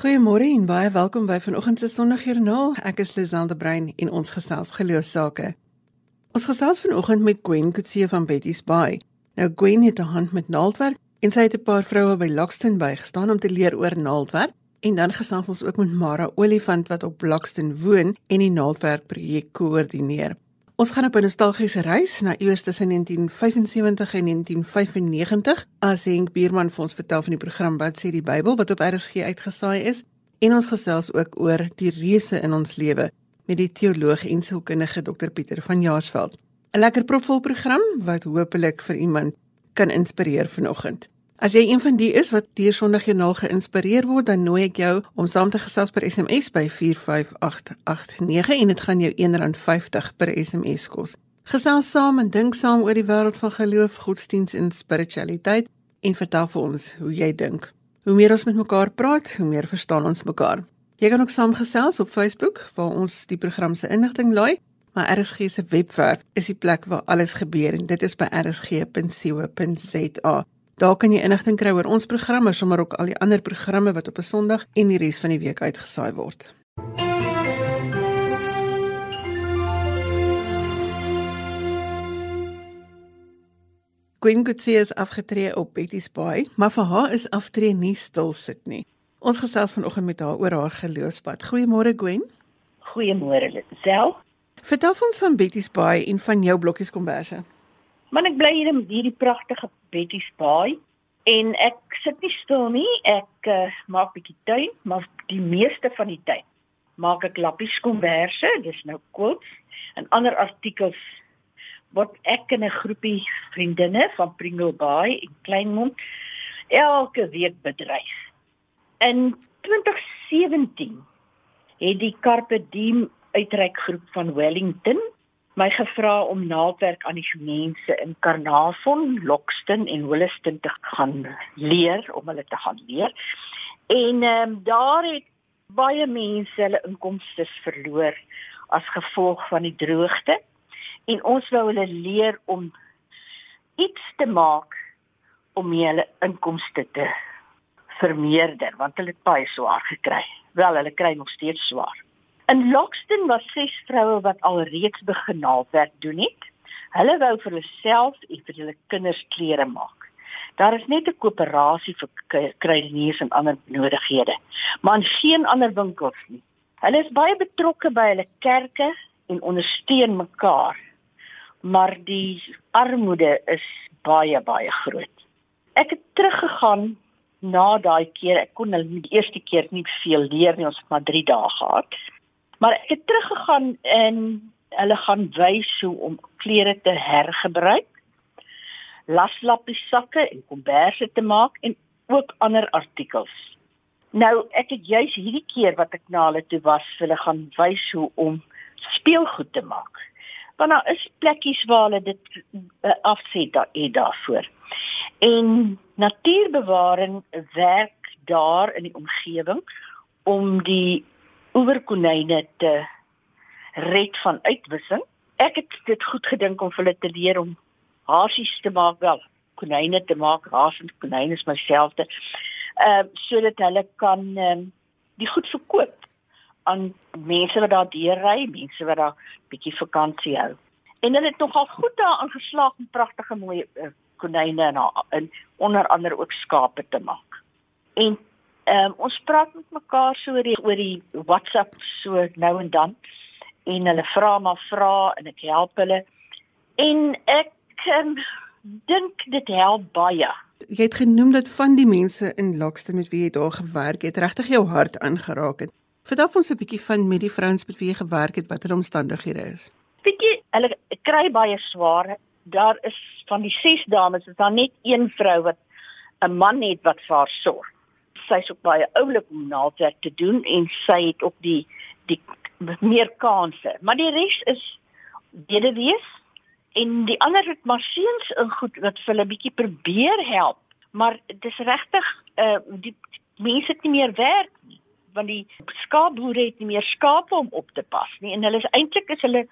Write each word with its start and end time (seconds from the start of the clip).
Goeiemôre 0.00 0.46
en 0.48 0.62
baie 0.64 0.88
welkom 0.88 1.26
by 1.28 1.36
vanoggend 1.44 1.82
se 1.82 1.88
Sondagjoernaal. 1.92 2.70
Ek 2.88 3.02
is 3.02 3.10
Liselde 3.18 3.52
Brein 3.52 3.90
en 4.00 4.08
ons 4.16 4.30
gesels 4.32 4.70
geloofsake. 4.72 5.50
Ons 6.32 6.46
gesels 6.48 6.80
vanoggend 6.80 7.20
met 7.26 7.42
Gwen 7.44 7.68
Kutse 7.76 8.08
van 8.08 8.24
Betty's 8.24 8.62
Bay. 8.64 8.96
Nou 9.36 9.50
Gwen 9.60 9.84
het 9.84 10.00
'n 10.00 10.08
hand 10.16 10.32
met 10.32 10.48
naaldwerk 10.48 10.96
en 11.20 11.30
sy 11.30 11.42
het 11.42 11.54
'n 11.54 11.62
paar 11.62 11.84
vroue 11.84 12.16
by 12.16 12.32
Lockston 12.32 12.78
bygestaan 12.78 13.30
om 13.30 13.38
te 13.38 13.50
leer 13.50 13.76
oor 13.76 13.98
naaldwerk. 13.98 14.52
En 14.80 14.94
dan 14.94 15.12
gesels 15.12 15.48
ons 15.48 15.64
ook 15.64 15.76
met 15.76 15.92
Mara 15.92 16.30
Olifant 16.34 16.88
wat 16.88 17.02
op 17.02 17.22
Lockston 17.22 17.76
woon 17.76 18.16
en 18.26 18.38
die 18.38 18.50
naaldwerk 18.50 19.06
projek 19.06 19.52
koördineer. 19.52 20.36
Ons 20.80 20.90
gaan 20.90 21.04
op 21.04 21.16
'n 21.16 21.20
nostalgiese 21.20 21.80
reis 21.80 22.20
na 22.20 22.34
eers 22.38 22.62
tussen 22.62 22.88
1975 22.88 24.14
en 24.14 24.24
1995 24.24 25.66
as 25.78 26.04
Henk 26.04 26.32
Bierman 26.32 26.70
vir 26.70 26.80
ons 26.80 26.94
vertel 26.94 27.22
van 27.22 27.30
die 27.30 27.44
program 27.44 27.76
wat 27.76 27.98
sê 28.00 28.10
die 28.10 28.22
Bybel 28.22 28.56
wat 28.56 28.70
op 28.70 28.80
RSG 28.80 29.14
uitgesaai 29.16 29.82
is 29.82 30.02
en 30.38 30.52
ons 30.52 30.66
gesels 30.66 31.12
ook 31.12 31.40
oor 31.40 31.68
die 31.76 31.90
reuse 31.90 32.40
in 32.40 32.52
ons 32.52 32.76
lewe 32.76 33.10
met 33.44 33.56
die 33.56 33.72
teoloog 33.72 34.24
en 34.24 34.42
sielkundige 34.42 35.02
Dr 35.02 35.28
Pieter 35.28 35.62
van 35.62 35.82
Jaarsveld. 35.82 36.36
'n 36.72 36.78
Lekker 36.78 37.04
propvol 37.04 37.40
program 37.40 37.82
wat 37.98 38.24
hopelik 38.24 38.82
vir 38.82 38.96
iemand 38.96 39.34
kan 39.72 39.90
inspireer 39.90 40.48
vanoggend. 40.48 41.08
As 41.40 41.54
jy 41.56 41.70
een 41.70 41.80
van 41.80 41.96
die 41.96 42.10
is 42.12 42.34
wat 42.34 42.50
deur 42.60 42.74
Sondagjoernaal 42.76 43.32
geïnspireer 43.38 44.04
word, 44.04 44.26
dan 44.28 44.42
nooi 44.44 44.66
ek 44.66 44.76
jou 44.76 45.00
om 45.16 45.24
saam 45.24 45.48
te 45.48 45.56
gesels 45.62 45.88
per 45.88 46.04
SMS 46.04 46.52
by 46.52 46.66
45889 46.68 48.60
en 48.60 48.68
dit 48.68 48.82
gaan 48.84 49.00
jou 49.00 49.12
R1.50 49.16 50.10
per 50.20 50.28
SMS 50.36 50.84
kos. 50.92 51.16
Gesels 51.48 51.88
saam 51.94 52.20
en 52.20 52.28
dink 52.28 52.52
saam 52.60 52.84
oor 52.84 52.92
die 52.92 53.08
wêreld 53.08 53.40
van 53.40 53.56
geloof, 53.56 53.96
godsdiens 54.04 54.52
en 54.52 54.68
spiritualiteit 54.68 55.64
en 56.04 56.18
vertel 56.20 56.52
vir 56.52 56.60
ons 56.60 56.92
hoe 57.00 57.14
jy 57.22 57.32
dink. 57.32 57.72
Hoe 58.04 58.18
meer 58.20 58.36
ons 58.36 58.44
met 58.44 58.60
mekaar 58.60 58.92
praat, 58.92 59.32
hoe 59.40 59.48
meer 59.48 59.64
verstaan 59.72 60.04
ons 60.12 60.28
mekaar. 60.28 60.68
Jy 61.00 61.08
kan 61.08 61.24
ook 61.24 61.32
saamgesels 61.32 62.04
op 62.04 62.12
Facebook 62.12 62.68
waar 62.76 62.92
ons 62.92 63.24
die 63.32 63.40
program 63.40 63.72
se 63.74 63.88
inligting 63.88 64.36
laai. 64.36 64.60
Maar 64.92 65.08
RSG 65.16 65.48
se 65.48 65.64
webwerf 65.72 66.20
is 66.36 66.52
die 66.52 66.60
plek 66.60 66.84
waar 66.84 67.08
alles 67.08 67.38
gebeur 67.40 67.80
en 67.80 67.88
dit 67.88 68.04
is 68.04 68.20
by 68.20 68.28
rsg.co.za. 68.28 70.40
Daar 70.80 70.96
kan 70.96 71.12
jy 71.12 71.20
inligting 71.20 71.58
kry 71.60 71.74
oor 71.76 71.84
ons 71.84 72.06
programme, 72.08 72.54
sommer 72.56 72.80
ook 72.80 72.94
al 72.96 73.10
die 73.10 73.16
ander 73.20 73.42
programme 73.44 73.92
wat 73.92 74.06
op 74.08 74.18
'n 74.18 74.24
Sondag 74.24 74.64
en 74.72 74.88
die 74.88 74.96
res 74.98 75.18
van 75.20 75.30
die 75.30 75.38
week 75.38 75.60
uitgesaai 75.60 76.12
word. 76.12 76.54
Gwen 84.20 84.46
Gutsie 84.46 84.76
is 84.78 84.94
afgetree 84.94 85.56
op 85.56 85.74
Betty's 85.74 86.08
Bay, 86.08 86.48
maar 86.56 86.70
vir 86.70 86.84
haar 86.84 87.12
is 87.12 87.30
aftree 87.30 87.74
nie 87.74 87.94
stil 87.94 88.32
sit 88.32 88.66
nie. 88.66 88.86
Ons 89.18 89.38
gesels 89.38 89.72
vanoggend 89.72 90.06
met 90.06 90.20
haar 90.20 90.36
oor 90.36 90.50
haar 90.52 90.70
geloofspad. 90.70 91.42
Goeiemôre 91.44 91.92
Gwen. 91.96 92.24
Goeiemôre 92.80 93.52
Lisel. 93.52 94.16
Vertel 94.62 94.90
ons 94.90 95.18
van 95.18 95.36
Betty's 95.36 95.70
Bay 95.70 96.04
en 96.04 96.18
van 96.18 96.42
jou 96.42 96.58
blokkies 96.58 96.90
komberse. 96.90 97.44
Man 98.10 98.26
ek 98.26 98.38
bly 98.38 98.52
hier 98.54 98.68
in 98.68 98.86
hierdie 98.90 99.14
pragtige 99.14 99.70
Betty's 99.94 100.26
Bay 100.36 100.78
en 101.30 101.54
ek 101.62 101.78
sit 102.02 102.18
nie 102.22 102.32
stil 102.40 102.70
nie. 102.74 102.88
Ek 103.06 103.50
uh, 103.50 103.70
maak 103.86 104.14
bietjie 104.14 104.36
tuin, 104.50 104.70
maar 104.82 105.06
die 105.30 105.40
meeste 105.40 105.92
van 105.96 106.10
die 106.10 106.20
tyd 106.26 106.46
maak 107.00 107.24
ek 107.24 107.38
lappies 107.40 107.76
komberse, 107.84 108.48
dis 108.64 108.80
nou 108.88 108.98
quotes 109.16 109.48
en 109.98 110.08
ander 110.16 110.36
artikels 110.36 110.98
wat 111.96 112.12
ek 112.28 112.52
in 112.54 112.64
'n 112.64 112.78
groepie 112.82 113.22
vriendinne 113.54 114.10
van 114.16 114.34
Pringle 114.36 114.72
Bay 114.72 115.18
in 115.26 115.32
Kleinmond 115.42 115.94
elke 116.68 117.28
week 117.30 117.56
bedryf. 117.62 118.18
In 118.98 119.34
2017 119.66 121.00
het 121.80 121.98
die 121.98 122.16
Carpe 122.20 122.60
Diem 122.70 123.10
uitreikgroep 123.32 124.04
van 124.12 124.34
Wellington 124.34 125.00
my 125.60 125.68
gevra 125.70 126.22
om 126.24 126.46
naaldwerk 126.48 127.02
aan 127.04 127.18
die 127.18 127.26
mense 127.36 127.96
in 128.00 128.14
Karnavon, 128.24 129.18
Lockston 129.28 129.86
en 129.92 130.06
Williston 130.08 130.60
te 130.64 130.72
gaan 130.94 131.26
leer 131.60 132.06
om 132.16 132.28
hulle 132.32 132.44
te 132.48 132.56
gaan 132.56 132.80
leer. 132.86 133.12
En 133.92 134.22
ehm 134.22 134.48
um, 134.48 134.54
daar 134.64 135.04
het 135.04 135.26
baie 135.76 136.06
mense 136.06 136.56
hulle 136.62 136.80
inkomste 136.88 137.44
verloor 137.64 138.16
as 138.68 138.88
gevolg 138.96 139.44
van 139.48 139.68
die 139.68 139.74
droogte 139.76 140.40
en 141.04 141.24
ons 141.24 141.48
wou 141.52 141.66
hulle 141.68 141.86
leer 141.86 142.40
om 142.44 142.70
iets 143.76 144.12
te 144.16 144.26
maak 144.26 144.76
om 145.60 145.72
hulle 145.76 146.08
inkomste 146.24 146.86
te 146.96 147.10
vermeerder 148.00 148.76
want 148.80 148.96
hulle 148.96 149.12
het 149.12 149.28
baie 149.28 149.46
swaar 149.52 149.84
gekry. 149.92 150.24
Wel, 150.56 150.80
hulle 150.80 150.96
kry 150.96 151.12
nog 151.20 151.28
steeds 151.36 151.68
swaar. 151.68 152.04
In 152.50 152.72
Lockston 152.72 153.28
was 153.28 153.44
ses 153.54 153.74
vroue 153.86 154.20
wat 154.20 154.40
alreeds 154.40 155.02
begin 155.06 155.38
naaldwerk 155.38 155.92
doen 156.02 156.18
het. 156.18 156.46
Hulle 156.96 157.14
wou 157.20 157.36
vir 157.44 157.54
hulself 157.54 158.16
en 158.26 158.40
vir 158.48 158.56
hulle 158.56 158.74
kinders 158.90 159.20
klere 159.36 159.66
maak. 159.70 160.08
Daar 160.58 160.74
is 160.74 160.88
net 160.90 161.06
'n 161.06 161.14
koöperasie 161.22 161.94
vir 162.00 162.10
kruideniers 162.58 163.20
en 163.20 163.30
ander 163.38 163.56
benodighede, 163.66 164.36
maar 164.82 165.02
geen 165.20 165.46
ander 165.46 165.72
winkels 165.74 166.18
nie. 166.26 166.42
Hulle 166.82 167.04
is 167.04 167.12
baie 167.12 167.36
betrokke 167.36 167.90
by 167.90 168.08
hulle 168.08 168.26
kerke 168.40 168.92
en 169.28 169.42
ondersteun 169.42 170.16
mekaar. 170.16 170.76
Maar 171.62 171.96
die 172.04 172.42
armoede 172.70 173.40
is 173.46 173.66
baie 174.02 174.40
baie 174.40 174.70
groot. 174.70 175.26
Ek 175.76 175.90
het 175.90 176.02
teruggegaan 176.14 176.96
na 177.38 177.78
daai 177.78 178.10
keer. 178.12 178.38
Ek 178.38 178.54
kon 178.54 178.72
hulle 178.72 179.02
die 179.02 179.14
eerste 179.14 179.40
keer 179.40 179.68
nie 179.70 179.84
veel 180.02 180.26
leer 180.26 180.56
nie. 180.56 180.66
Ons 180.66 180.78
het 180.78 180.88
maar 180.88 181.02
3 181.02 181.22
dae 181.24 181.48
gehad. 181.48 181.94
Maar 182.60 182.76
ek 182.76 182.88
het 182.92 183.06
teruggegaan 183.06 183.76
en 183.82 184.16
hulle 184.80 184.96
gaan 184.96 185.30
wys 185.36 185.70
hoe 185.80 185.96
om 186.08 186.18
klere 186.36 186.76
te 186.84 186.92
hergebruik. 186.92 187.88
Laslappies 189.06 189.80
sakke 189.88 190.26
en 190.28 190.42
komberse 190.48 191.08
te 191.12 191.24
maak 191.24 191.56
en 191.64 191.76
ook 192.06 192.34
ander 192.38 192.68
artikels. 192.76 193.32
Nou, 194.10 194.44
ek 194.58 194.74
het 194.74 194.86
juis 194.86 195.14
hierdie 195.14 195.44
keer 195.46 195.76
wat 195.78 195.94
ek 195.96 196.02
na 196.12 196.26
hulle 196.28 196.42
toe 196.52 196.60
was, 196.66 196.86
hulle 196.98 197.16
gaan 197.16 197.46
wys 197.56 197.82
hoe 197.94 198.10
om 198.14 198.40
speelgoed 198.98 199.52
te 199.56 199.62
maak. 199.62 200.02
Want 200.60 200.74
daar 200.74 200.90
is 200.92 201.08
plekkies 201.24 201.62
waar 201.70 201.88
hulle 201.88 202.02
dit 202.02 202.42
uh, 202.52 202.92
afset 203.08 203.52
daar 203.52 203.70
en 203.72 203.92
daarvoor. 203.92 204.50
En 205.18 205.78
natuurbewaring 205.94 207.22
werk 207.54 208.12
daar 208.28 208.74
in 208.74 208.82
die 208.82 208.94
omgewing 208.94 209.62
om 210.22 210.62
die 210.62 211.04
oeverkonyne 211.54 212.46
te 212.56 212.72
red 213.74 214.18
van 214.22 214.38
uitwissing. 214.42 215.02
Ek 215.36 215.56
het 215.56 215.78
dit 215.84 216.04
goed 216.04 216.26
gedink 216.26 216.60
om 216.60 216.72
hulle 216.76 216.94
te 216.98 217.10
leer 217.14 217.38
om 217.40 217.56
hasies 218.10 218.52
te 218.60 218.70
maak 218.70 219.00
wel, 219.00 219.22
konyne 219.60 220.04
te 220.04 220.16
maak, 220.16 220.48
haas 220.50 220.78
en 220.80 220.92
konyne 221.02 221.36
is 221.38 221.46
myselfde. 221.48 222.06
Ehm 222.80 223.06
uh, 223.06 223.22
sodat 223.28 223.58
hulle 223.58 223.86
kan 223.96 224.26
ehm 224.36 224.66
uh, 224.66 224.68
die 225.20 225.28
goed 225.28 225.48
verkoop 225.52 226.06
aan 226.62 226.94
mense 227.18 227.60
wat 227.60 227.70
daar 227.70 227.88
deurry, 227.90 228.46
mense 228.48 228.84
wat 228.84 228.96
daar 228.96 229.36
bietjie 229.48 229.76
vakansie 229.76 230.36
hou. 230.38 230.54
En 231.00 231.14
hulle 231.14 231.26
het 231.32 231.38
nogal 231.38 231.66
goed 231.66 231.96
daaraan 231.96 232.30
geslaag 232.30 232.72
om 232.78 232.88
pragtige 232.90 233.36
mooi 233.36 233.64
uh, 233.74 233.90
konyne 234.16 234.62
en, 234.62 234.78
en 235.08 235.30
onder 235.56 235.86
andere 235.86 236.18
ook 236.18 236.32
skape 236.32 236.84
te 236.88 236.98
maak. 236.98 237.42
En 237.94 238.18
Ehm 238.64 238.92
um, 238.92 238.94
ons 238.96 239.16
praat 239.24 239.54
met 239.54 239.64
mekaar 239.70 240.16
so 240.16 240.36
oor 240.36 240.44
die, 240.44 240.58
oor 240.62 240.76
die 240.76 241.02
WhatsApp 241.12 241.74
so 242.02 242.26
nou 242.34 242.60
en 242.60 242.70
dan 242.70 242.94
en 243.64 243.86
hulle 243.86 244.04
vra 244.12 244.38
maar 244.38 244.60
vra 244.68 245.12
en 245.20 245.26
ek 245.30 245.40
help 245.48 245.80
hulle. 245.80 246.02
En 246.76 247.16
ek 247.30 247.52
um, 247.96 248.14
dink 248.90 249.24
dit 249.32 249.52
help 249.54 249.86
baie. 249.96 250.28
Jy 250.68 250.82
het 250.82 250.98
genoem 251.00 251.32
dat 251.32 251.48
van 251.48 251.76
die 251.78 251.88
mense 251.88 252.32
in 252.36 252.56
Lockston 252.60 253.00
met 253.00 253.08
wie 253.14 253.24
jy 253.24 253.32
daar 253.36 253.56
gewerk 253.56 254.04
het, 254.04 254.20
regtig 254.20 254.52
jou 254.52 254.66
hart 254.68 254.98
aangeraak 255.00 255.66
het. 255.66 255.72
Vertel 256.04 256.28
ons 256.34 256.50
'n 256.50 256.60
bietjie 256.60 256.80
van 256.80 257.08
met 257.08 257.20
die 257.20 257.32
vrouens 257.32 257.66
met 257.66 257.78
wie 257.78 257.88
jy 257.88 257.94
gewerk 257.94 258.36
het, 258.36 258.48
watter 258.48 258.74
omstandighede 258.74 259.44
is. 259.52 259.72
Bietjie, 260.02 260.42
hulle 260.50 260.76
kry 261.02 261.30
baie 261.30 261.58
swaar. 261.58 262.16
Daar 262.44 262.78
is 262.82 262.96
van 263.26 263.42
die 263.42 263.56
6 263.62 263.84
dames, 263.86 264.26
is 264.26 264.36
daar 264.36 264.52
net 264.52 264.72
een 264.82 265.08
vrou 265.16 265.42
wat 265.42 265.58
'n 266.20 266.36
man 266.36 266.62
het 266.62 266.82
wat 266.82 267.00
vir 267.06 267.16
haar 267.16 267.32
sorg 267.42 267.66
sy's 268.30 268.50
ook 268.52 268.62
baie 268.66 268.88
oulik 269.00 269.26
om 269.30 269.48
naaldwerk 269.50 269.98
te 270.06 270.12
doen 270.22 270.42
en 270.44 270.68
sy 270.84 271.00
het 271.10 271.22
ook 271.26 271.36
die 271.46 271.66
die 272.10 272.20
meer 272.80 273.10
kansse. 273.22 273.76
Maar 273.80 273.96
die 274.00 274.10
res 274.14 274.40
is 274.50 274.64
weduwees 275.50 276.08
en 276.78 277.04
die 277.06 277.18
ander 277.20 277.46
het 277.46 277.64
maar 277.64 277.82
seuns 277.82 278.34
in 278.42 278.50
goed 278.58 278.76
wat 278.82 278.98
vir 279.04 279.14
hulle 279.14 279.30
bietjie 279.30 279.54
probeer 279.54 280.24
help. 280.26 280.58
Maar 280.90 281.18
dit 281.26 281.44
is 281.52 281.64
regtig 281.66 282.12
uh 282.42 282.58
die 282.86 282.96
mense 283.40 283.72
het 283.72 283.82
nie 283.82 283.98
meer 283.98 284.12
werk 284.18 284.52
nie 284.68 284.80
want 285.14 285.26
die 285.26 285.46
skaapboere 285.86 286.44
het 286.50 286.58
nie 286.60 286.68
meer 286.68 286.86
skape 286.86 287.34
om 287.34 287.48
op 287.50 287.70
te 287.74 287.82
pas 287.82 288.10
nie 288.20 288.34
en 288.36 288.44
hulle 288.46 288.60
is 288.62 288.68
eintlik 288.76 289.10
is 289.10 289.24
hulle 289.26 289.46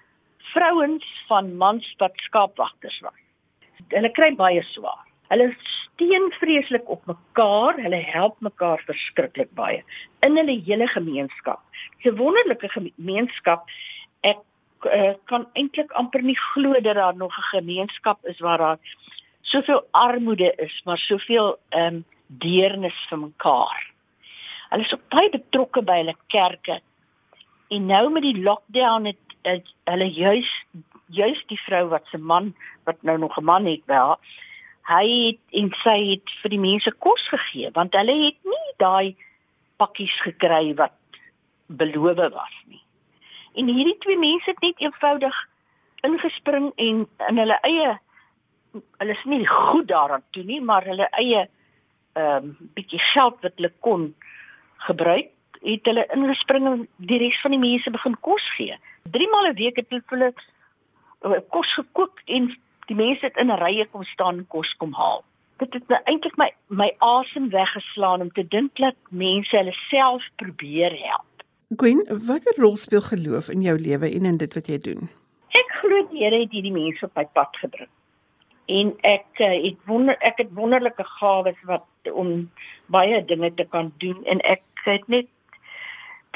vrouens 0.53 1.05
van 1.27 1.51
mans 1.57 1.87
wat 1.99 2.15
skaapwagters 2.25 2.99
was. 3.05 3.19
Hulle 3.91 4.11
kry 4.15 4.31
baie 4.39 4.63
swaar. 4.71 5.08
Hulle 5.29 5.51
steun 5.61 6.31
vreeslik 6.39 6.89
op 6.89 7.05
mekaar, 7.05 7.77
hulle 7.77 7.99
help 8.01 8.39
mekaar 8.41 8.81
verskriklik 8.87 9.51
baie 9.57 9.83
in 10.25 10.37
hulle 10.39 10.55
hele 10.65 10.87
gemeenskap. 10.89 11.61
Dis 12.01 12.11
'n 12.11 12.17
wonderlike 12.17 12.69
gemeenskap. 12.69 13.69
Ek 14.21 14.41
uh, 14.89 15.13
kan 15.25 15.45
eintlik 15.53 15.91
amper 15.91 16.23
nie 16.25 16.37
glo 16.53 16.73
dat 16.81 16.95
daar 16.95 17.15
nog 17.15 17.37
'n 17.37 17.49
gemeenskap 17.57 18.25
is 18.25 18.39
waar 18.39 18.57
daar 18.57 18.79
soveel 19.41 19.85
armoede 19.91 20.53
is, 20.57 20.81
maar 20.85 20.97
soveel 20.97 21.57
ehm 21.69 21.95
um, 21.95 22.05
deernis 22.27 23.05
vir 23.09 23.19
mekaar. 23.19 23.91
Hulle 24.69 24.83
is 24.83 24.95
baie 25.09 25.29
betrokke 25.29 25.81
by 25.81 25.97
hulle 25.97 26.15
kerke. 26.27 26.81
En 27.69 27.85
nou 27.85 28.09
met 28.09 28.23
die 28.23 28.41
lockdown 28.41 29.05
het, 29.05 29.23
het 29.41 29.65
hulle 29.83 30.09
juis 30.11 30.49
juis 31.09 31.43
die 31.47 31.61
vrou 31.65 31.87
wat 31.89 32.05
se 32.11 32.17
man 32.17 32.55
wat 32.85 33.01
nou 33.01 33.17
nog 33.17 33.37
'n 33.37 33.43
man 33.43 33.65
het 33.65 33.85
by 33.85 33.93
haar 33.93 34.17
hy 34.89 35.05
het 35.27 35.59
en 35.61 35.71
sy 35.83 35.97
het 36.13 36.31
vir 36.41 36.55
die 36.55 36.61
mense 36.61 36.91
kos 37.05 37.27
gegee 37.29 37.69
want 37.77 37.95
hulle 37.97 38.15
het 38.25 38.37
nie 38.53 38.73
daai 38.81 39.15
pakkies 39.77 40.15
gekry 40.25 40.73
wat 40.75 40.95
beloof 41.69 42.17
was 42.33 42.55
nie. 42.65 42.81
En 43.53 43.69
hierdie 43.69 43.97
twee 44.03 44.17
mense 44.17 44.49
het 44.49 44.61
net 44.61 44.81
eenvoudig 44.81 45.35
ingespring 46.07 46.71
en 46.75 47.07
in 47.29 47.41
hulle 47.43 47.57
eie 47.67 47.97
hulle 48.73 49.15
is 49.15 49.25
nie 49.25 49.45
goed 49.47 49.87
daaraan 49.89 50.23
toe 50.31 50.43
nie, 50.43 50.61
maar 50.61 50.85
hulle 50.85 51.07
eie 51.21 51.47
ehm 52.17 52.49
um, 52.49 52.55
bietjie 52.75 52.99
geld 53.13 53.41
wat 53.45 53.55
hulle 53.55 53.71
kon 53.85 54.13
gebruik, 54.85 55.29
het 55.61 55.85
hulle 55.85 56.05
ingespring 56.15 56.67
en 56.67 56.87
die 56.97 57.19
res 57.21 57.39
van 57.43 57.53
die 57.55 57.61
mense 57.61 57.91
begin 57.91 58.15
kos 58.25 58.45
gee. 58.57 58.77
3 59.11 59.29
maal 59.31 59.49
'n 59.49 59.59
week 59.61 59.75
het 59.75 60.09
hulle 60.13 60.33
uh, 60.33 61.39
kos 61.49 61.73
gekook 61.73 62.21
en 62.25 62.49
die 62.89 62.97
mense 62.97 63.25
het 63.25 63.37
in 63.37 63.53
rye 63.61 63.85
kom 63.93 64.03
staan 64.09 64.41
en 64.41 64.47
kos 64.49 64.71
kom 64.81 64.93
haal. 64.97 65.21
Dit 65.61 65.75
het 65.75 65.87
nou 65.91 65.99
eintlik 66.09 66.37
my 66.39 66.49
my 66.81 66.89
asem 67.05 67.49
weggeslaan 67.53 68.23
om 68.25 68.31
te 68.33 68.45
dink 68.47 68.75
dat 68.79 68.97
mense 69.09 69.55
hulle 69.55 69.75
self 69.89 70.25
probeer 70.41 70.95
help. 71.03 71.45
Gwen, 71.77 72.01
watter 72.27 72.55
rol 72.57 72.75
speel 72.79 73.03
geloof 73.05 73.49
in 73.53 73.61
jou 73.61 73.77
lewe 73.77 74.09
en 74.09 74.25
in 74.25 74.37
dit 74.41 74.53
wat 74.57 74.69
jy 74.71 74.79
doen? 74.89 75.09
Ek 75.53 75.73
glo 75.81 76.01
die 76.09 76.23
Here 76.23 76.39
het 76.41 76.53
hierdie 76.55 76.73
mense 76.73 77.05
op 77.05 77.15
my 77.19 77.25
pad 77.37 77.57
gebring. 77.61 77.91
En 78.69 78.93
ek 79.05 79.41
uh, 79.41 79.51
het 79.65 79.77
wonder 79.89 80.17
ek 80.25 80.41
het 80.41 80.49
wonderlike 80.57 81.05
gawes 81.19 81.61
wat 81.69 82.13
om 82.13 82.49
baie 82.93 83.21
dinge 83.25 83.53
te 83.53 83.65
kan 83.69 83.93
doen 84.01 84.23
en 84.25 84.41
ek 84.41 84.65
het 84.85 85.07
net 85.07 85.29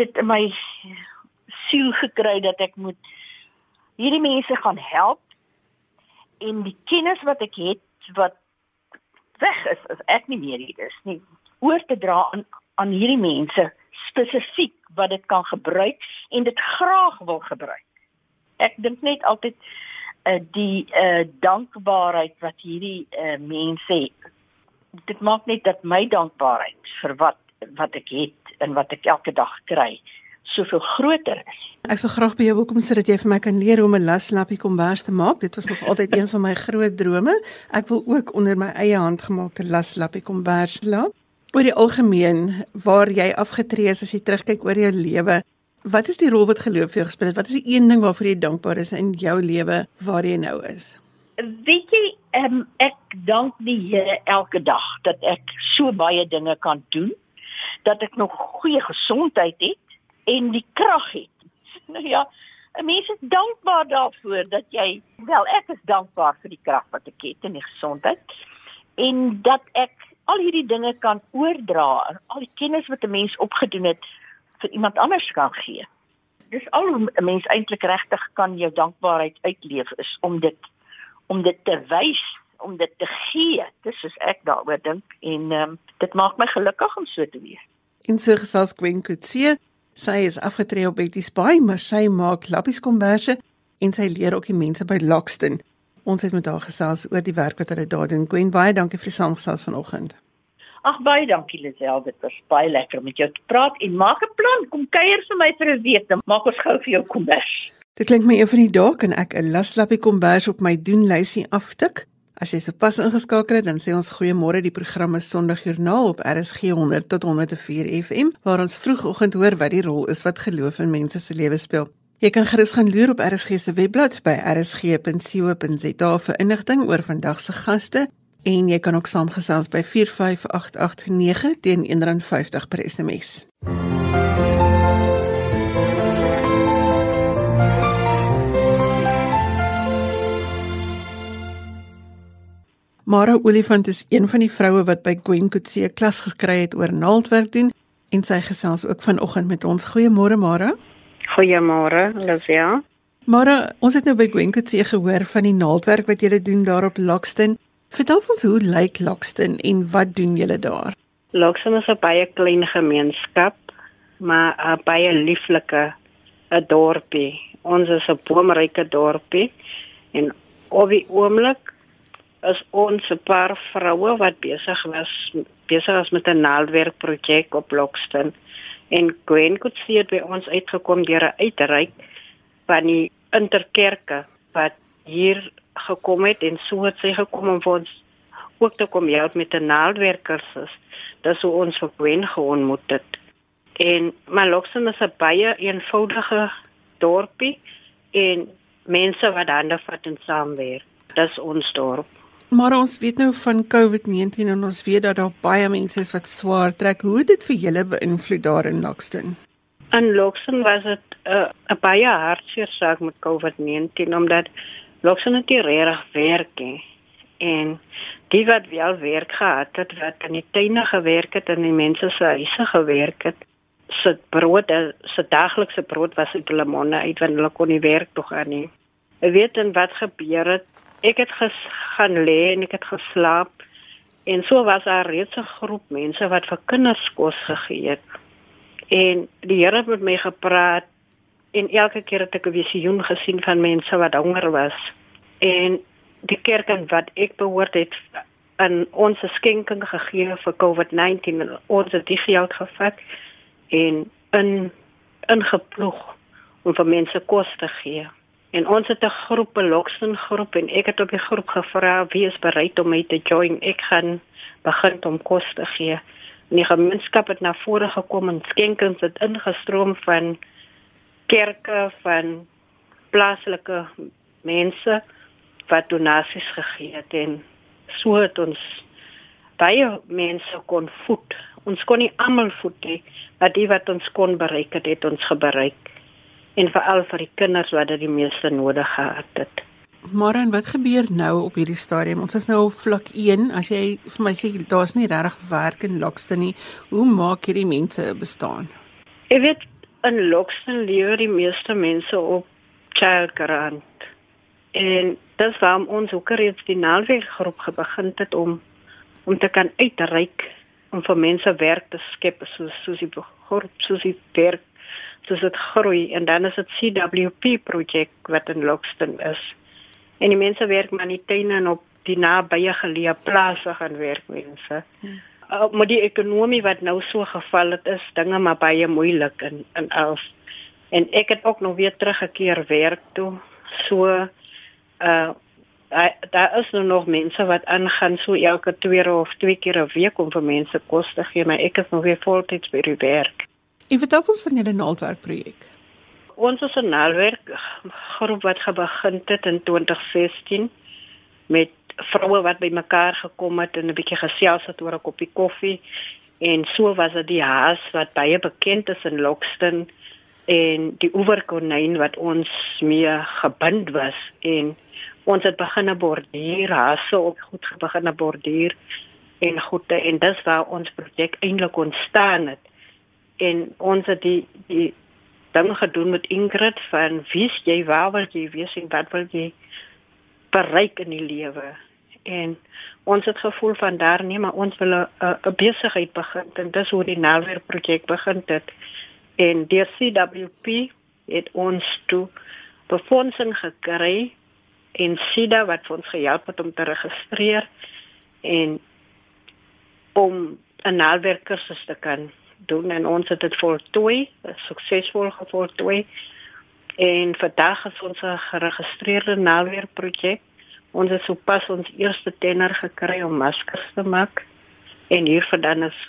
dit 0.02 0.18
in 0.18 0.30
my 0.30 0.42
siel 1.68 1.94
gekry 2.02 2.40
dat 2.46 2.62
ek 2.62 2.76
moet 2.76 3.14
hierdie 4.02 4.22
mense 4.22 4.58
gaan 4.66 4.82
help 4.82 5.22
en 6.50 6.64
die 6.68 6.78
kennis 6.90 7.22
wat 7.28 7.42
ek 7.46 7.56
het 7.62 8.12
wat 8.20 8.36
weg 9.44 9.64
is 9.72 9.88
as 9.94 10.04
ek 10.12 10.28
nie 10.32 10.40
meer 10.42 10.62
hier 10.62 10.86
is 10.88 11.00
nie 11.08 11.20
oor 11.64 11.82
te 11.88 11.98
dra 12.00 12.20
aan 12.36 12.46
aan 12.82 12.94
hierdie 12.96 13.22
mense 13.22 13.68
spesifiek 14.10 14.76
wat 14.98 15.12
dit 15.14 15.26
kan 15.32 15.46
gebruik 15.46 16.02
en 16.30 16.44
dit 16.44 16.60
graag 16.60 17.20
wil 17.20 17.40
gebruik. 17.40 17.86
Ek 18.58 18.74
dink 18.82 19.02
net 19.06 19.24
altyd 19.30 19.58
uh, 20.26 20.40
die 20.58 20.86
uh, 20.90 21.26
dankbaarheid 21.46 22.34
wat 22.42 22.58
hierdie 22.66 23.06
uh, 23.12 23.38
mense. 23.38 24.00
Dit 25.10 25.22
maak 25.22 25.46
net 25.50 25.64
dat 25.70 25.86
my 25.86 26.06
dankbaarheid 26.10 26.94
vir 27.02 27.16
wat 27.22 27.40
wat 27.78 27.94
ek 27.96 28.10
het 28.12 28.58
en 28.66 28.74
wat 28.76 28.92
ek 28.92 29.06
elke 29.08 29.32
dag 29.32 29.54
kry 29.72 30.02
soveel 30.44 30.80
groter 30.80 31.40
is. 31.48 31.62
Ek 31.92 32.00
sou 32.00 32.10
graag 32.12 32.38
by 32.40 32.46
jou 32.48 32.56
wil 32.60 32.68
kom 32.68 32.80
sodat 32.84 33.10
jy 33.12 33.18
vir 33.20 33.32
my 33.34 33.40
kan 33.44 33.58
leer 33.60 33.82
hoe 33.82 33.88
om 33.90 33.96
'n 33.96 34.06
laslappie 34.06 34.58
kombers 34.58 35.04
te 35.04 35.12
maak. 35.12 35.40
Dit 35.40 35.56
was 35.56 35.68
nog 35.68 35.84
altyd 35.84 36.16
een 36.16 36.28
van 36.28 36.42
my 36.42 36.54
groot 36.54 36.98
drome. 36.98 37.34
Ek 37.72 37.88
wil 37.88 38.04
ook 38.08 38.34
onder 38.36 38.58
my 38.58 38.72
eie 38.76 38.98
handgemaakte 38.98 39.64
laslappie 39.64 40.22
kombers 40.22 40.80
laat. 40.84 41.12
Oor 41.54 41.64
die 41.64 41.74
algemeen 41.74 42.66
waar 42.72 43.10
jy 43.10 43.34
afgetree 43.34 43.90
is 43.90 44.02
as 44.02 44.12
jy 44.12 44.20
terugkyk 44.20 44.64
oor 44.66 44.76
jou 44.76 44.92
lewe, 44.92 45.44
wat 45.84 46.08
is 46.08 46.18
die 46.18 46.30
rol 46.30 46.46
wat 46.46 46.60
geloof 46.60 46.92
vir 46.92 47.04
jou 47.04 47.06
gespeel 47.06 47.28
het? 47.28 47.36
Wat 47.36 47.48
is 47.48 47.62
die 47.62 47.76
een 47.76 47.88
ding 47.88 48.02
waarvoor 48.02 48.28
jy 48.28 48.40
dankbaar 48.40 48.78
is 48.78 48.92
in 48.92 49.12
jou 49.12 49.42
lewe 49.42 49.86
waar 50.00 50.26
jy 50.26 50.38
nou 50.38 50.64
is? 50.66 50.98
Weet 51.36 51.92
jy, 51.92 52.16
um, 52.46 52.68
ek 52.78 52.96
dank 53.26 53.54
die 53.60 53.80
Here 53.90 54.20
elke 54.26 54.64
dag 54.64 54.84
dat 55.04 55.18
ek 55.22 55.42
so 55.76 55.92
baie 55.92 56.26
dinge 56.28 56.56
kan 56.56 56.84
doen, 56.90 57.12
dat 57.84 58.02
ek 58.02 58.16
nog 58.16 58.32
goeie 58.62 58.82
gesondheid 58.82 59.56
het 59.60 59.80
en 60.24 60.52
die 60.52 60.66
krag 60.74 61.12
het. 61.12 61.30
Nou 61.94 62.08
ja, 62.08 62.30
'n 62.74 62.86
mens 62.86 63.08
is 63.08 63.18
dankbaar 63.20 63.88
daarvoor 63.88 64.46
dat 64.50 64.64
jy 64.70 65.02
wel 65.18 65.48
ek 65.48 65.68
is 65.68 65.82
dankbaar 65.82 66.38
vir 66.42 66.50
die 66.50 66.64
krag 66.64 66.86
wat 66.90 67.08
ek 67.08 67.22
het 67.22 67.38
en 67.42 67.54
die 67.54 67.66
gesondheid 67.66 68.34
en 68.96 69.42
dat 69.42 69.62
ek 69.72 69.92
al 70.26 70.40
hierdie 70.40 70.66
dinge 70.66 70.94
kan 71.04 71.22
oordra, 71.32 72.20
al 72.28 72.40
die 72.40 72.52
kennis 72.54 72.88
wat 72.88 73.04
'n 73.04 73.10
mens 73.10 73.38
opgedoen 73.38 73.84
het 73.84 74.06
vir 74.60 74.70
iemand 74.70 74.98
anders 74.98 75.32
kan 75.32 75.54
gee. 75.54 75.88
Dis 76.50 76.72
al 76.72 76.88
hoe 76.88 77.12
'n 77.14 77.24
mens 77.24 77.46
eintlik 77.46 77.84
regtig 77.84 78.30
kan 78.34 78.58
jou 78.58 78.72
dankbaarheid 78.74 79.38
uitleef 79.42 79.92
is 79.92 80.18
om 80.22 80.40
dit 80.40 80.58
om 81.28 81.42
dit 81.42 81.58
te 81.64 81.80
wys, 81.88 82.38
om 82.58 82.78
dit 82.78 82.92
te 82.98 83.06
gee. 83.06 83.66
Dis 83.82 84.00
soos 84.00 84.18
ek 84.18 84.40
daaroor 84.44 84.80
dink 84.82 85.04
en 85.20 85.52
ehm 85.52 85.70
um, 85.70 85.80
dit 85.98 86.14
maak 86.14 86.38
my 86.38 86.46
gelukkig 86.46 86.98
om 86.98 87.06
so 87.06 87.26
te 87.26 87.40
wees. 87.40 87.64
In 88.02 88.18
so 88.18 88.36
gesels 88.36 88.74
Gwen 88.76 89.02
Kutsie 89.02 89.58
Sy 89.94 90.24
is 90.26 90.40
afgetree 90.40 90.88
op 90.88 90.96
Betty's 90.96 91.30
Bay, 91.30 91.60
maar 91.62 91.78
sy 91.80 92.08
maak 92.10 92.48
lappies 92.50 92.80
komberse 92.82 93.38
en 93.78 93.92
sy 93.94 94.08
leer 94.10 94.34
ook 94.34 94.48
die 94.50 94.58
mense 94.58 94.86
by 94.90 94.98
Lockston. 95.02 95.60
Ons 96.04 96.26
het 96.26 96.34
met 96.34 96.48
haar 96.50 96.64
gesels 96.66 97.06
oor 97.12 97.22
die 97.22 97.36
werk 97.38 97.62
wat 97.62 97.70
hulle 97.70 97.86
daar 97.88 98.10
doen. 98.10 98.26
Gwen, 98.30 98.50
baie 98.52 98.74
dankie 98.74 98.98
vir 98.98 99.12
die 99.12 99.18
saamgesels 99.20 99.64
vanoggend. 99.64 100.16
Ag 100.84 100.98
baie 101.06 101.28
dankie 101.30 101.62
Lisel, 101.62 102.02
dit 102.04 102.16
was 102.26 102.34
baie 102.52 102.72
lekker 102.72 103.00
om 103.00 103.06
met 103.08 103.22
jou 103.22 103.30
te 103.32 103.44
praat 103.48 103.78
en 103.86 103.96
maak 103.96 104.20
'n 104.26 104.34
plan, 104.36 104.66
kom 104.70 104.88
kuier 104.90 105.22
vir 105.30 105.38
my 105.38 105.54
vir 105.58 105.76
'n 105.76 105.82
week, 105.82 106.08
dan 106.10 106.22
maak 106.26 106.46
ons 106.46 106.60
gou 106.60 106.78
vir 106.80 106.92
jou 106.94 107.04
kombers. 107.04 107.72
Dit 107.96 108.08
klink 108.08 108.26
my 108.26 108.40
een 108.40 108.48
van 108.48 108.60
die 108.60 108.72
dae 108.72 108.96
kan 108.96 109.14
ek 109.14 109.34
'n 109.36 109.52
laslappie 109.52 110.00
kombers 110.00 110.48
op 110.48 110.60
my 110.60 110.76
doenlysie 110.76 111.46
aftik. 111.52 112.08
As 112.34 112.50
jy 112.50 112.60
sopas 112.66 112.98
ingeskakel 112.98 113.60
het, 113.60 113.68
dan 113.68 113.78
sê 113.78 113.94
ons 113.94 114.10
goeiemôre. 114.10 114.64
Die 114.66 114.74
program 114.74 115.14
is 115.20 115.30
Sondagjoernaal 115.30 116.14
op 116.16 116.24
RSG 116.26 116.74
100 116.74 117.10
tot 117.10 117.28
104 117.30 117.92
FM, 118.04 118.34
waar 118.42 118.64
ons 118.64 118.78
vroegoggend 118.82 119.38
hoor 119.38 119.58
wat 119.62 119.76
die 119.76 119.84
rol 119.86 120.08
is 120.10 120.24
wat 120.26 120.42
geloof 120.42 120.80
in 120.82 120.90
mense 120.90 121.22
se 121.22 121.38
lewe 121.38 121.58
speel. 121.62 121.92
Jy 122.24 122.32
kan 122.34 122.48
gerus 122.48 122.74
gaan 122.74 122.90
loer 122.90 123.12
op 123.14 123.22
RSG 123.22 123.60
se 123.60 123.74
webblad 123.78 124.22
by 124.26 124.38
rsg.co.za 124.56 126.12
vir 126.26 126.40
inligting 126.40 126.86
oor 126.88 127.04
vandag 127.04 127.42
se 127.44 127.54
gaste 127.54 128.08
en 128.44 128.70
jy 128.72 128.80
kan 128.80 128.96
ook 128.96 129.08
saamgesels 129.12 129.70
by 129.72 129.84
45889 129.84 131.60
teen 131.62 131.86
R1.50 131.86 132.68
per 132.72 132.84
SMS. 132.88 133.44
Mara 143.04 143.38
Olifant 143.44 143.88
is 143.88 144.06
een 144.10 144.30
van 144.32 144.40
die 144.40 144.52
vroue 144.52 144.86
wat 144.88 145.02
by 145.04 145.18
Gwen 145.28 145.50
Kutse 145.52 145.90
klas 145.92 146.22
geskry 146.24 146.62
het 146.62 146.76
oor 146.80 146.94
naaldwerk 146.96 147.50
doen 147.52 147.74
en 148.16 148.22
sy 148.24 148.38
gesels 148.46 148.86
ook 148.88 149.02
vanoggend 149.04 149.50
met 149.52 149.66
ons. 149.68 149.84
Goeiemôre 149.92 150.38
Mara. 150.40 150.70
Goeiemôre, 151.34 152.14
Lucia. 152.24 152.80
Mara, 153.28 153.74
ons 153.84 153.98
het 154.00 154.08
nou 154.08 154.16
by 154.16 154.30
Gwen 154.32 154.54
Kutse 154.56 154.86
gehoor 154.88 155.26
van 155.34 155.44
die 155.44 155.52
naaldwerk 155.58 156.08
wat 156.08 156.24
julle 156.24 156.40
doen 156.40 156.64
daar 156.64 156.88
op 156.88 157.02
Lockston. 157.02 157.58
Vertel 157.92 158.24
ons 158.24 158.46
hoe 158.48 158.62
lyk 158.64 159.04
Lockston 159.04 159.60
en 159.60 159.84
wat 159.92 160.16
doen 160.16 160.40
julle 160.40 160.56
daar? 160.64 160.96
Lockston 161.36 161.76
is 161.76 161.92
'n 161.92 162.00
baie 162.00 162.26
klein 162.40 162.64
gemeenskap, 162.64 163.56
maar 164.18 164.56
'n 164.56 164.80
baie 164.86 165.12
lieflike 165.12 165.94
'n 166.52 166.66
dorpie. 166.68 167.36
Ons 167.64 167.90
is 167.90 168.08
'n 168.08 168.20
boomryke 168.24 168.88
dorpie 168.88 169.52
en 170.14 170.32
op 170.70 170.90
die 170.90 171.06
oomblik 171.10 171.73
is 172.52 172.64
ons 172.70 173.10
'n 173.10 173.20
paar 173.24 173.58
vroue 173.72 174.18
wat 174.18 174.40
besig 174.40 174.84
was 174.84 175.34
besig 175.68 175.96
was 175.96 176.10
met 176.10 176.28
'n 176.28 176.42
naaldwerk 176.42 176.98
projek 176.98 177.56
op 177.56 177.68
Blokston 177.68 178.34
en 178.90 179.16
Gwen 179.26 179.58
het 179.62 179.78
sien 179.86 180.06
by 180.10 180.20
ons 180.28 180.48
uitgekom 180.48 181.04
deur 181.04 181.24
'n 181.24 181.38
uitreik 181.38 181.92
van 182.66 182.86
die 182.86 183.12
interkerke 183.32 184.26
wat 184.52 184.74
hier 185.04 185.52
gekom 185.74 186.26
het 186.26 186.44
en 186.44 186.58
so 186.68 186.84
het 186.84 186.98
sy 186.98 187.14
gekom 187.14 187.50
om 187.50 187.62
vir 187.62 187.74
ons 187.74 188.04
ook 188.58 188.78
te 188.78 188.86
kom 188.86 189.08
help 189.08 189.34
met 189.34 189.54
'n 189.54 189.66
naaldwerkers. 189.66 190.46
Dis 191.22 191.42
hoe 191.42 191.52
ons 191.52 191.78
vir 191.78 191.92
Gwen 191.98 192.28
geontmoet 192.28 192.88
het. 192.88 193.10
En 193.74 194.14
maar 194.28 194.48
Blokston 194.48 194.88
is 194.88 195.00
'n 195.00 195.12
baie 195.18 195.56
eenvoudige 195.56 196.52
dorpie 196.98 197.60
en 198.12 198.50
mense 198.86 199.32
wat 199.32 199.48
hande 199.48 199.80
vat 199.86 200.06
en 200.06 200.18
saamwerk. 200.26 200.84
Dis 201.14 201.40
ons 201.40 201.74
dorp. 201.74 202.08
Maar 202.54 202.76
ons 202.78 203.00
weet 203.02 203.18
nou 203.18 203.32
van 203.34 203.64
COVID-19 203.76 204.50
en 204.54 204.64
ons 204.64 204.84
weet 204.86 205.04
dat 205.04 205.16
daar 205.16 205.34
baie 205.42 205.70
mense 205.70 206.00
is 206.00 206.12
wat 206.14 206.28
swaar 206.30 206.76
trek. 206.76 207.02
Hoe 207.02 207.18
het 207.18 207.28
dit 207.28 207.44
vir 207.50 207.56
julle 207.66 207.84
beïnvloed 207.96 208.44
daar 208.44 208.70
in 208.70 208.82
Lockston? 208.86 209.36
In 209.98 210.14
Lockston 210.14 210.62
was 210.62 210.84
dit 210.84 211.18
'n 211.26 211.50
uh, 211.74 211.78
baie 211.82 212.08
hartseer 212.08 212.68
saak 212.68 213.00
met 213.00 213.14
COVID-19 213.26 214.16
omdat 214.16 214.50
Lockston 215.02 215.34
het 215.34 215.50
nie 215.50 215.62
regtig 215.62 216.06
werk 216.14 216.50
nie. 216.56 216.84
en 217.44 217.80
die 218.34 218.46
wat 218.46 218.68
wel 218.72 218.98
werk 218.98 219.32
gehad 219.32 219.76
het 219.80 219.94
wat 220.00 220.28
in 220.28 220.38
die 220.40 220.46
tuine 220.52 220.86
gewerk 220.86 221.34
het 221.34 221.50
en 221.50 221.62
die 221.62 221.76
mense 221.76 222.10
se 222.10 222.24
huise 222.24 222.66
gewerk 222.72 223.24
het 223.24 223.46
se 224.02 224.18
brood 224.30 224.72
se 225.16 225.26
daglikse 225.30 225.82
brood 225.82 226.16
was 226.16 226.34
uit 226.34 226.48
hulle 226.48 226.66
monde 226.66 226.96
uit 226.96 227.20
want 227.20 227.36
hulle 227.36 227.50
kon 227.50 227.68
nie 227.68 227.82
werk 227.84 228.10
tog 228.14 228.32
aan 228.32 228.50
nie. 228.50 228.70
Ek 229.20 229.34
weet 229.36 229.58
en 229.58 229.74
wat 229.76 229.92
gebeur 230.00 230.52
het. 230.58 230.70
Ek 231.04 231.20
het 231.20 231.32
gaan 231.96 232.24
lê 232.24 232.54
en 232.54 232.64
ek 232.64 232.78
het 232.78 232.86
geslaap 232.88 233.66
en 234.24 234.44
so 234.48 234.64
was 234.64 234.84
daar 234.88 235.10
reeds 235.12 235.36
'n 235.36 235.52
groep 235.60 235.84
mense 235.88 236.28
wat 236.28 236.46
vir 236.46 236.60
kinders 236.66 237.14
kos 237.14 237.36
gegee 237.36 237.90
het. 237.90 238.06
En 238.88 239.28
die 239.40 239.66
Here 239.66 239.78
het 239.78 239.88
met 239.88 240.02
my 240.02 240.18
gepraat 240.18 240.86
en 241.52 241.70
elke 241.70 242.02
keer 242.02 242.20
het 242.20 242.36
ek 242.36 242.48
'n 242.48 242.52
visioen 242.52 243.04
gesien 243.04 243.42
van 243.42 243.62
mense 243.62 243.98
wat 243.98 244.14
honger 244.14 244.52
was. 244.52 244.78
En 245.40 245.80
die 246.20 246.42
kerk 246.42 246.90
wat 246.90 247.10
ek 247.14 247.36
behoort 247.36 247.74
het 247.74 247.96
aan 248.56 248.86
ons 248.92 249.20
skenking 249.34 249.84
gegee 249.90 250.36
vir 250.36 250.54
COVID-19 250.58 251.42
en 251.42 251.60
ons 251.68 251.92
het 251.92 252.06
die 252.06 252.18
geld 252.18 252.54
gevat 252.54 252.94
en 253.68 254.10
in 254.32 254.72
ingeploeg 255.28 256.16
om 256.64 256.76
vir 256.76 256.86
mense 256.86 257.20
kos 257.26 257.56
te 257.58 257.68
gee. 257.68 258.08
En 258.54 258.68
ons 258.68 258.88
het 258.88 259.04
'n 259.04 259.10
groep, 259.10 259.58
'n 259.58 259.70
Loxton 259.70 260.18
groep 260.18 260.56
en 260.56 260.70
ek 260.70 260.86
het 260.86 261.00
op 261.00 261.10
die 261.10 261.26
groep 261.28 261.48
gevra 261.48 262.06
wie 262.08 262.26
is 262.26 262.40
bereid 262.40 262.80
om 262.80 262.90
my 262.90 263.04
te 263.08 263.20
join. 263.24 263.62
Ek 263.62 263.82
gaan 263.82 264.22
begin 264.62 265.06
om 265.06 265.22
kos 265.22 265.54
te 265.54 265.66
gee. 265.66 266.00
En 266.50 266.56
die 266.56 266.66
gemeenskap 266.66 267.28
het 267.28 267.40
na 267.40 267.54
vore 267.54 267.90
gekom 267.90 268.30
en 268.30 268.42
skenkings 268.48 269.02
het 269.02 269.18
ingestroom 269.20 269.96
van 269.96 270.38
kerke 271.26 271.92
van 272.02 272.48
plaaslike 273.10 273.86
mense 274.42 275.04
wat 275.68 275.90
donasies 275.90 276.52
gegee 276.52 276.96
het 276.96 277.14
en 277.14 277.44
so 277.88 278.16
het 278.16 278.40
ons 278.40 278.84
baie 279.58 280.00
mense 280.08 280.62
kon 280.66 280.90
voed 281.06 281.34
ons 281.70 281.84
kon 281.88 282.02
nie 282.04 282.12
almal 282.24 282.52
voed 282.60 282.88
nie, 282.88 283.00
maar 283.40 283.54
die 283.56 283.68
wat 283.72 283.90
ons 283.92 284.08
kon 284.18 284.38
bereik 284.40 284.76
het, 284.76 284.88
het 284.90 285.06
ons 285.08 285.28
bereik. 285.40 285.93
En 286.56 286.70
veral 286.70 287.04
vir 287.10 287.26
die 287.26 287.30
kinders 287.36 287.72
wat 287.74 287.88
dit 287.88 288.04
die 288.04 288.12
meeste 288.12 288.50
nodig 288.54 288.90
gehad 288.96 289.40
het. 289.40 289.64
Maar 290.12 290.36
en 290.36 290.52
wat 290.52 290.66
gebeur 290.66 291.08
nou 291.10 291.44
op 291.46 291.56
hierdie 291.56 291.80
stadium? 291.80 292.22
Ons 292.22 292.36
is 292.36 292.46
nou 292.46 292.66
op 292.66 292.76
vlak 292.76 293.10
1. 293.16 293.52
As 293.56 293.72
jy 293.72 293.98
vir 294.04 294.26
my 294.26 294.34
sê 294.38 294.52
daar's 294.70 294.96
nie 294.98 295.08
regtig 295.08 295.38
werk 295.50 295.86
in 295.88 296.00
Lockston 296.02 296.44
nie, 296.44 296.56
hoe 296.90 297.06
maak 297.08 297.48
hierdie 297.48 297.66
mense 297.66 298.10
bestaan? 298.20 298.68
Ek 299.32 299.42
weet 299.42 299.64
in 300.04 300.20
Lockston 300.30 300.84
lewe 300.90 301.18
die 301.18 301.32
meeste 301.32 301.74
mense 301.74 302.20
op 302.20 302.46
child 303.00 303.32
grant. 303.40 304.10
En 304.74 305.16
dis 305.42 305.60
waarom 305.62 305.88
ons 305.88 306.14
ook 306.14 306.30
reeds 306.30 306.66
die 306.68 306.78
naweek 306.78 307.26
groep 307.38 307.64
begin 307.76 308.12
het 308.16 308.34
om 308.36 308.60
om 309.24 309.38
te 309.40 309.48
kan 309.48 309.70
uitreik 309.80 310.44
om 310.92 311.02
vir 311.02 311.18
mense 311.18 311.56
werk 311.62 311.86
te 311.90 312.00
skep 312.12 312.44
soos 312.56 312.74
soos 312.84 313.00
die 313.00 313.10
groep 313.48 313.86
soos 313.88 314.04
die 314.04 314.18
werk 314.36 314.66
soos 315.28 315.40
dit 315.40 315.58
groei 315.58 316.14
en 316.14 316.26
dan 316.26 316.46
is 316.46 316.56
dit 316.56 316.70
CWP 316.80 317.64
projek 317.64 318.10
wat 318.22 318.50
in 318.50 318.64
Lockston 318.64 319.20
is. 319.20 319.42
En 320.18 320.30
die 320.30 320.38
mense 320.38 320.66
werk 320.66 320.92
maar 320.92 321.10
nie 321.10 321.22
tuine 321.26 321.56
en 321.56 321.68
op 321.68 321.84
die 322.08 322.18
nabye 322.20 322.74
geleë 322.74 323.16
plase 323.24 323.74
gaan 323.80 323.98
werk 323.98 324.24
mense. 324.28 324.84
Hmm. 325.00 325.20
Uh, 325.52 325.70
maar 325.72 325.88
die 325.88 326.02
ekonomie 326.02 326.62
wat 326.64 326.82
nou 326.82 327.02
so 327.12 327.26
geval 327.26 327.76
het 327.76 327.86
is 327.86 328.04
dinge 328.14 328.40
maar 328.40 328.58
baie 328.58 328.88
moeilik 328.88 329.42
in 329.42 329.64
in 329.80 329.90
als 329.90 330.24
en 330.90 331.08
ek 331.12 331.30
het 331.30 331.46
ook 331.46 331.60
nog 331.60 331.76
weer 331.76 331.96
teruggekeer 331.98 332.66
werk 332.68 333.02
toe. 333.14 333.34
So 333.88 334.28
uh 335.00 335.32
daar 336.30 336.58
is 336.60 336.70
nou 336.72 336.84
nog 336.84 337.06
mense 337.06 337.46
wat 337.46 337.66
aangaan 337.66 338.18
so 338.18 338.34
elke 338.34 338.78
twee 338.78 339.14
of 339.14 339.34
twee 339.38 339.56
keer 339.56 339.78
'n 339.78 339.92
week 339.94 340.18
om 340.18 340.32
vir 340.32 340.44
mense 340.44 340.82
kos 340.88 341.14
te 341.14 341.24
gee, 341.24 341.46
maar 341.46 341.60
ek 341.60 341.78
is 341.78 341.90
nog 341.90 342.04
weer 342.04 342.18
voltyds 342.20 342.70
by 342.70 342.82
die 342.82 342.96
werk. 342.98 343.48
En 343.94 344.00
vertel 344.00 344.24
ons 344.26 344.42
van 344.42 344.56
julle 344.58 344.72
naaldwerk 344.74 345.20
projek. 345.22 345.66
Ons 346.48 346.62
is 346.66 346.76
'n 346.82 346.90
naaldwerk 346.90 347.46
groep 348.16 348.42
wat 348.42 348.62
begin 348.76 349.22
het 349.26 349.46
in 349.46 349.64
2016 349.64 350.70
met 351.46 351.70
vroue 351.96 352.42
wat 352.42 352.58
bymekaar 352.58 353.14
gekom 353.16 353.60
het 353.60 353.78
en 353.78 353.86
'n 353.86 353.94
bietjie 353.94 354.18
gesels 354.18 354.66
het 354.66 354.82
oor 354.82 354.94
'n 354.94 355.02
koppie 355.02 355.30
koffie 355.34 355.82
en 356.40 356.66
so 356.66 356.96
was 356.96 357.14
dit 357.14 357.28
die 357.28 357.44
haas 357.44 357.80
wat 357.92 358.14
baie 358.14 358.40
bekend 358.40 358.90
is 358.90 359.04
in 359.04 359.22
Lockston 359.22 359.90
en 360.46 360.96
die 360.98 361.14
oeverkonyn 361.14 361.98
wat 361.98 362.18
ons 362.18 362.50
mee 362.80 363.20
gebind 363.42 363.90
was 363.90 364.18
en 364.40 364.76
ons 365.24 365.44
het 365.44 365.56
begin 365.56 365.98
borduur, 365.98 366.70
hasse 366.72 367.20
op 367.20 367.40
goed 367.40 367.66
begin 367.78 368.16
borduur 368.16 368.76
en 369.40 369.62
goed 369.62 369.92
en 369.92 370.18
dis 370.18 370.44
waar 370.44 370.66
ons 370.66 370.92
projek 370.92 371.38
eintlik 371.40 371.78
ontstaan 371.78 372.48
het. 372.48 372.73
En 373.38 373.74
ons 373.78 374.06
het 374.06 374.22
die 374.22 374.48
die 374.68 374.94
ding 375.52 375.78
gedoen 375.78 376.10
met 376.10 376.28
Ingrid 376.28 376.80
van 376.90 377.26
wie's 377.32 377.62
jy 377.64 377.84
waar 377.86 378.12
wil 378.12 378.26
jy 378.32 378.50
wees 378.50 378.76
en 378.76 378.90
wat 378.90 379.12
wil 379.12 379.28
jy 379.32 379.54
bereik 380.50 381.00
in 381.00 381.10
die 381.10 381.26
lewe? 381.26 381.74
En 382.24 382.58
ons 383.04 383.26
het 383.26 383.38
gevoel 383.38 383.74
van 383.76 383.98
daar 383.98 384.24
nie 384.24 384.40
maar 384.40 384.54
ons 384.54 384.78
wil 384.78 384.94
'n 384.94 385.56
besigheid 385.56 386.14
begin 386.14 386.46
en 386.54 386.72
dis 386.72 386.90
hoe 386.90 387.04
die 387.04 387.18
Nalweer 387.18 387.60
projek 387.60 388.06
begin 388.06 388.44
het. 388.46 388.72
En 389.36 389.66
die 389.66 389.86
CWP 389.98 390.92
het 391.26 391.50
ons 391.52 392.02
toe 392.06 392.28
befondsing 392.88 393.58
gekry 393.58 394.34
en 394.92 395.18
SIDA 395.18 395.66
wat 395.66 395.86
vir 395.88 395.98
ons 395.98 396.10
gehelp 396.10 396.46
het 396.46 396.60
om 396.60 396.74
te 396.74 396.84
registreer 396.84 397.68
en 398.42 398.80
om 400.14 400.58
'n 400.86 400.96
naalwerkkursus 400.96 401.86
te 401.86 401.96
kan 401.96 402.32
doen 402.66 402.92
en 402.92 403.08
ons 403.08 403.30
het 403.30 403.40
dit 403.40 403.56
voltooi, 403.58 404.30
suksesvol 404.68 405.32
voltooi. 405.52 406.06
En 406.96 407.36
vandag 407.36 407.86
is 407.86 408.02
ons 408.02 408.20
geregistreerde 408.50 409.36
naalwerkprojek. 409.36 410.42
Ons 410.92 411.10
het 411.10 411.22
sopas 411.26 411.66
ons 411.74 411.90
eerste 411.98 412.34
tender 412.38 412.76
gekry 412.78 413.22
om 413.26 413.38
maskers 413.38 413.86
te 413.96 414.04
maak 414.04 414.46
en 415.08 415.26
hiervandaan 415.26 415.84
is 415.90 416.00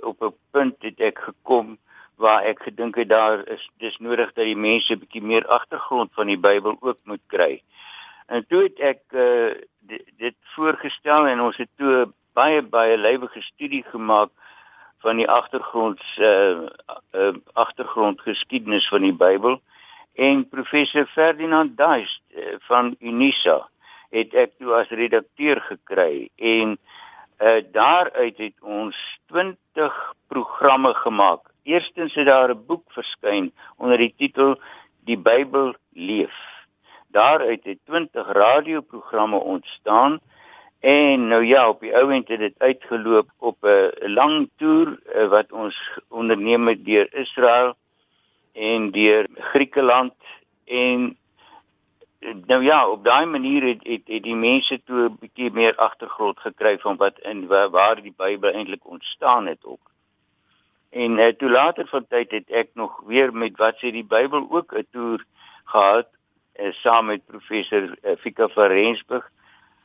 op 0.00 0.22
'n 0.22 0.34
punt 0.50 0.74
het 0.78 1.00
ek 1.00 1.18
gekom 1.18 1.78
waar 2.16 2.42
ek 2.42 2.62
gedink 2.62 2.94
het 2.94 3.08
daar 3.08 3.48
is 3.48 3.70
dis 3.78 3.96
nodig 3.98 4.32
dat 4.32 4.44
die 4.44 4.56
mense 4.56 4.96
bietjie 4.96 5.22
meer 5.22 5.46
agtergrond 5.46 6.12
van 6.14 6.26
die 6.26 6.38
Bybel 6.38 6.76
ook 6.80 6.98
moet 7.04 7.22
kry. 7.26 7.62
En 8.26 8.46
toe 8.46 8.62
het 8.62 8.78
ek 8.78 9.00
uh, 9.10 9.50
dit, 9.80 10.04
dit 10.16 10.36
voorgestel 10.54 11.26
en 11.26 11.40
ons 11.40 11.56
het 11.56 11.68
toe 11.76 12.06
baie 12.32 12.62
baie 12.62 12.96
lywige 12.96 13.42
studie 13.42 13.82
gemaak 13.90 14.30
van 14.98 15.16
die 15.16 15.28
agtergrond 15.28 16.00
se 16.14 16.30
uh, 16.30 16.96
uh, 17.20 17.34
agtergrondgeskiedenis 17.52 18.88
van 18.88 19.02
die 19.02 19.12
Bybel 19.12 19.60
en 20.14 20.48
professor 20.48 21.06
Ferdinand 21.06 21.76
Duist 21.76 22.22
uh, 22.30 22.56
van 22.70 22.96
Unisa 23.00 23.68
het 24.14 24.34
ek 24.34 24.54
toe 24.58 24.72
as 24.74 24.88
redakteur 24.88 25.60
gekry 25.60 26.30
en 26.38 26.78
uh, 26.78 27.03
daaruit 27.70 28.36
het 28.36 28.54
ons 28.62 29.20
20 29.26 30.14
programme 30.28 30.94
gemaak. 30.94 31.40
Eerstens 31.62 32.14
het 32.14 32.26
daar 32.26 32.50
'n 32.50 32.64
boek 32.66 32.92
verskyn 32.92 33.52
onder 33.76 33.98
die 33.98 34.14
titel 34.16 34.60
Die 35.04 35.18
Bybel 35.18 35.74
leef. 35.92 36.34
Daaruit 37.08 37.64
het 37.64 37.78
20 37.84 38.32
radioprogramme 38.32 39.38
ontstaan 39.38 40.20
En 40.84 41.28
nou 41.28 41.44
ja, 41.44 41.68
op 41.68 41.80
die 41.80 41.96
ouend 41.96 42.28
het 42.28 42.38
dit 42.38 42.54
uitgeloop 42.58 43.28
op 43.38 43.56
'n 43.64 44.12
lang 44.12 44.50
toer 44.56 44.98
eh, 45.04 45.28
wat 45.28 45.52
ons 45.52 45.98
onderneem 46.08 46.68
het 46.68 46.84
deur 46.84 47.14
Israel 47.14 47.74
en 48.52 48.90
deur 48.90 49.26
Griekeland 49.34 50.14
en 50.64 51.16
nou 52.46 52.62
ja, 52.62 52.88
op 52.88 53.04
daai 53.04 53.26
manier 53.26 53.62
het, 53.62 53.82
het 53.82 54.02
het 54.06 54.22
die 54.22 54.36
mense 54.36 54.80
toe 54.84 55.08
'n 55.08 55.16
bietjie 55.20 55.50
meer 55.50 55.76
agtergrond 55.76 56.40
gekry 56.40 56.78
van 56.78 56.96
wat 56.96 57.18
in 57.18 57.46
waar, 57.46 58.02
die 58.02 58.14
Bybel 58.16 58.50
eintlik 58.50 58.86
ontstaan 58.86 59.46
het 59.46 59.64
ook. 59.64 59.90
En 60.90 61.18
uh, 61.18 61.28
toe 61.28 61.50
later 61.50 61.86
van 61.86 62.06
tyd 62.08 62.30
het 62.30 62.50
ek 62.50 62.68
nog 62.74 63.00
weer 63.06 63.32
met 63.32 63.56
wat 63.56 63.74
sê 63.74 63.90
die 63.90 64.06
Bybel 64.06 64.46
ook 64.50 64.74
'n 64.74 64.86
toer 64.90 65.24
gehad 65.64 66.08
uh, 66.60 66.72
saam 66.72 67.06
met 67.06 67.26
professor 67.26 67.98
uh, 68.02 68.16
Fika 68.16 68.48
van 68.48 68.66
Rensburg 68.66 69.30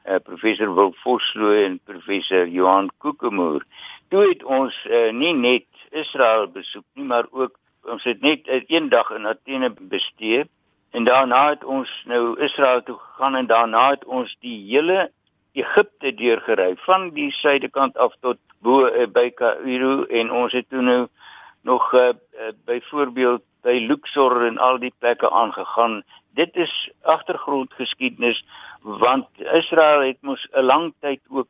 uh, 0.05 0.19
professor 0.23 0.73
Wil 0.75 0.93
Vosloo 1.03 1.63
en 1.63 1.79
professor 1.83 2.47
Johan 2.47 2.89
Kokemoer. 2.97 3.65
Toe 4.07 4.27
het 4.29 4.43
ons 4.43 4.85
uh, 4.85 5.11
nie 5.11 5.33
net 5.33 5.65
Israel 5.91 6.47
besoek 6.47 6.85
nie, 6.93 7.05
maar 7.05 7.25
ook 7.31 7.57
ons 7.89 8.03
het 8.03 8.21
net 8.21 8.47
uh, 8.47 8.61
een 8.67 8.89
dag 8.89 9.09
in 9.09 9.27
Athene 9.27 9.73
bestee 9.79 10.45
en 10.91 11.03
daarna 11.03 11.49
het 11.49 11.63
ons 11.63 11.89
nou 12.05 12.39
Israel 12.41 12.83
toe 12.83 12.97
gegaan 12.97 13.35
en 13.35 13.47
daarna 13.47 13.89
het 13.89 14.05
ons 14.05 14.35
die 14.39 14.57
hele 14.71 15.11
Egipte 15.51 16.13
deurgery 16.13 16.75
van 16.85 17.09
die 17.13 17.31
suidekant 17.31 17.97
af 17.97 18.13
tot 18.19 18.37
bo 18.61 18.87
uh, 18.87 19.07
by 19.07 19.29
Kaïro 19.29 20.05
en 20.05 20.31
ons 20.31 20.53
het 20.53 20.69
toe 20.69 20.81
nou 20.81 21.07
nog 21.61 21.93
uh, 21.93 22.09
uh, 22.09 22.51
byvoorbeeld 22.65 23.43
by 23.61 23.79
Luxor 23.87 24.45
en 24.45 24.57
al 24.57 24.79
die 24.79 24.93
plekke 24.99 25.31
aangegaan 25.31 26.01
dit 26.37 26.55
is 26.55 26.73
agtergrondgeskiedenis 27.01 28.43
want 28.81 29.27
Israel 29.53 30.05
het 30.07 30.21
mos 30.21 30.47
'n 30.53 30.63
lang 30.63 30.93
tyd 30.99 31.21
ook 31.29 31.49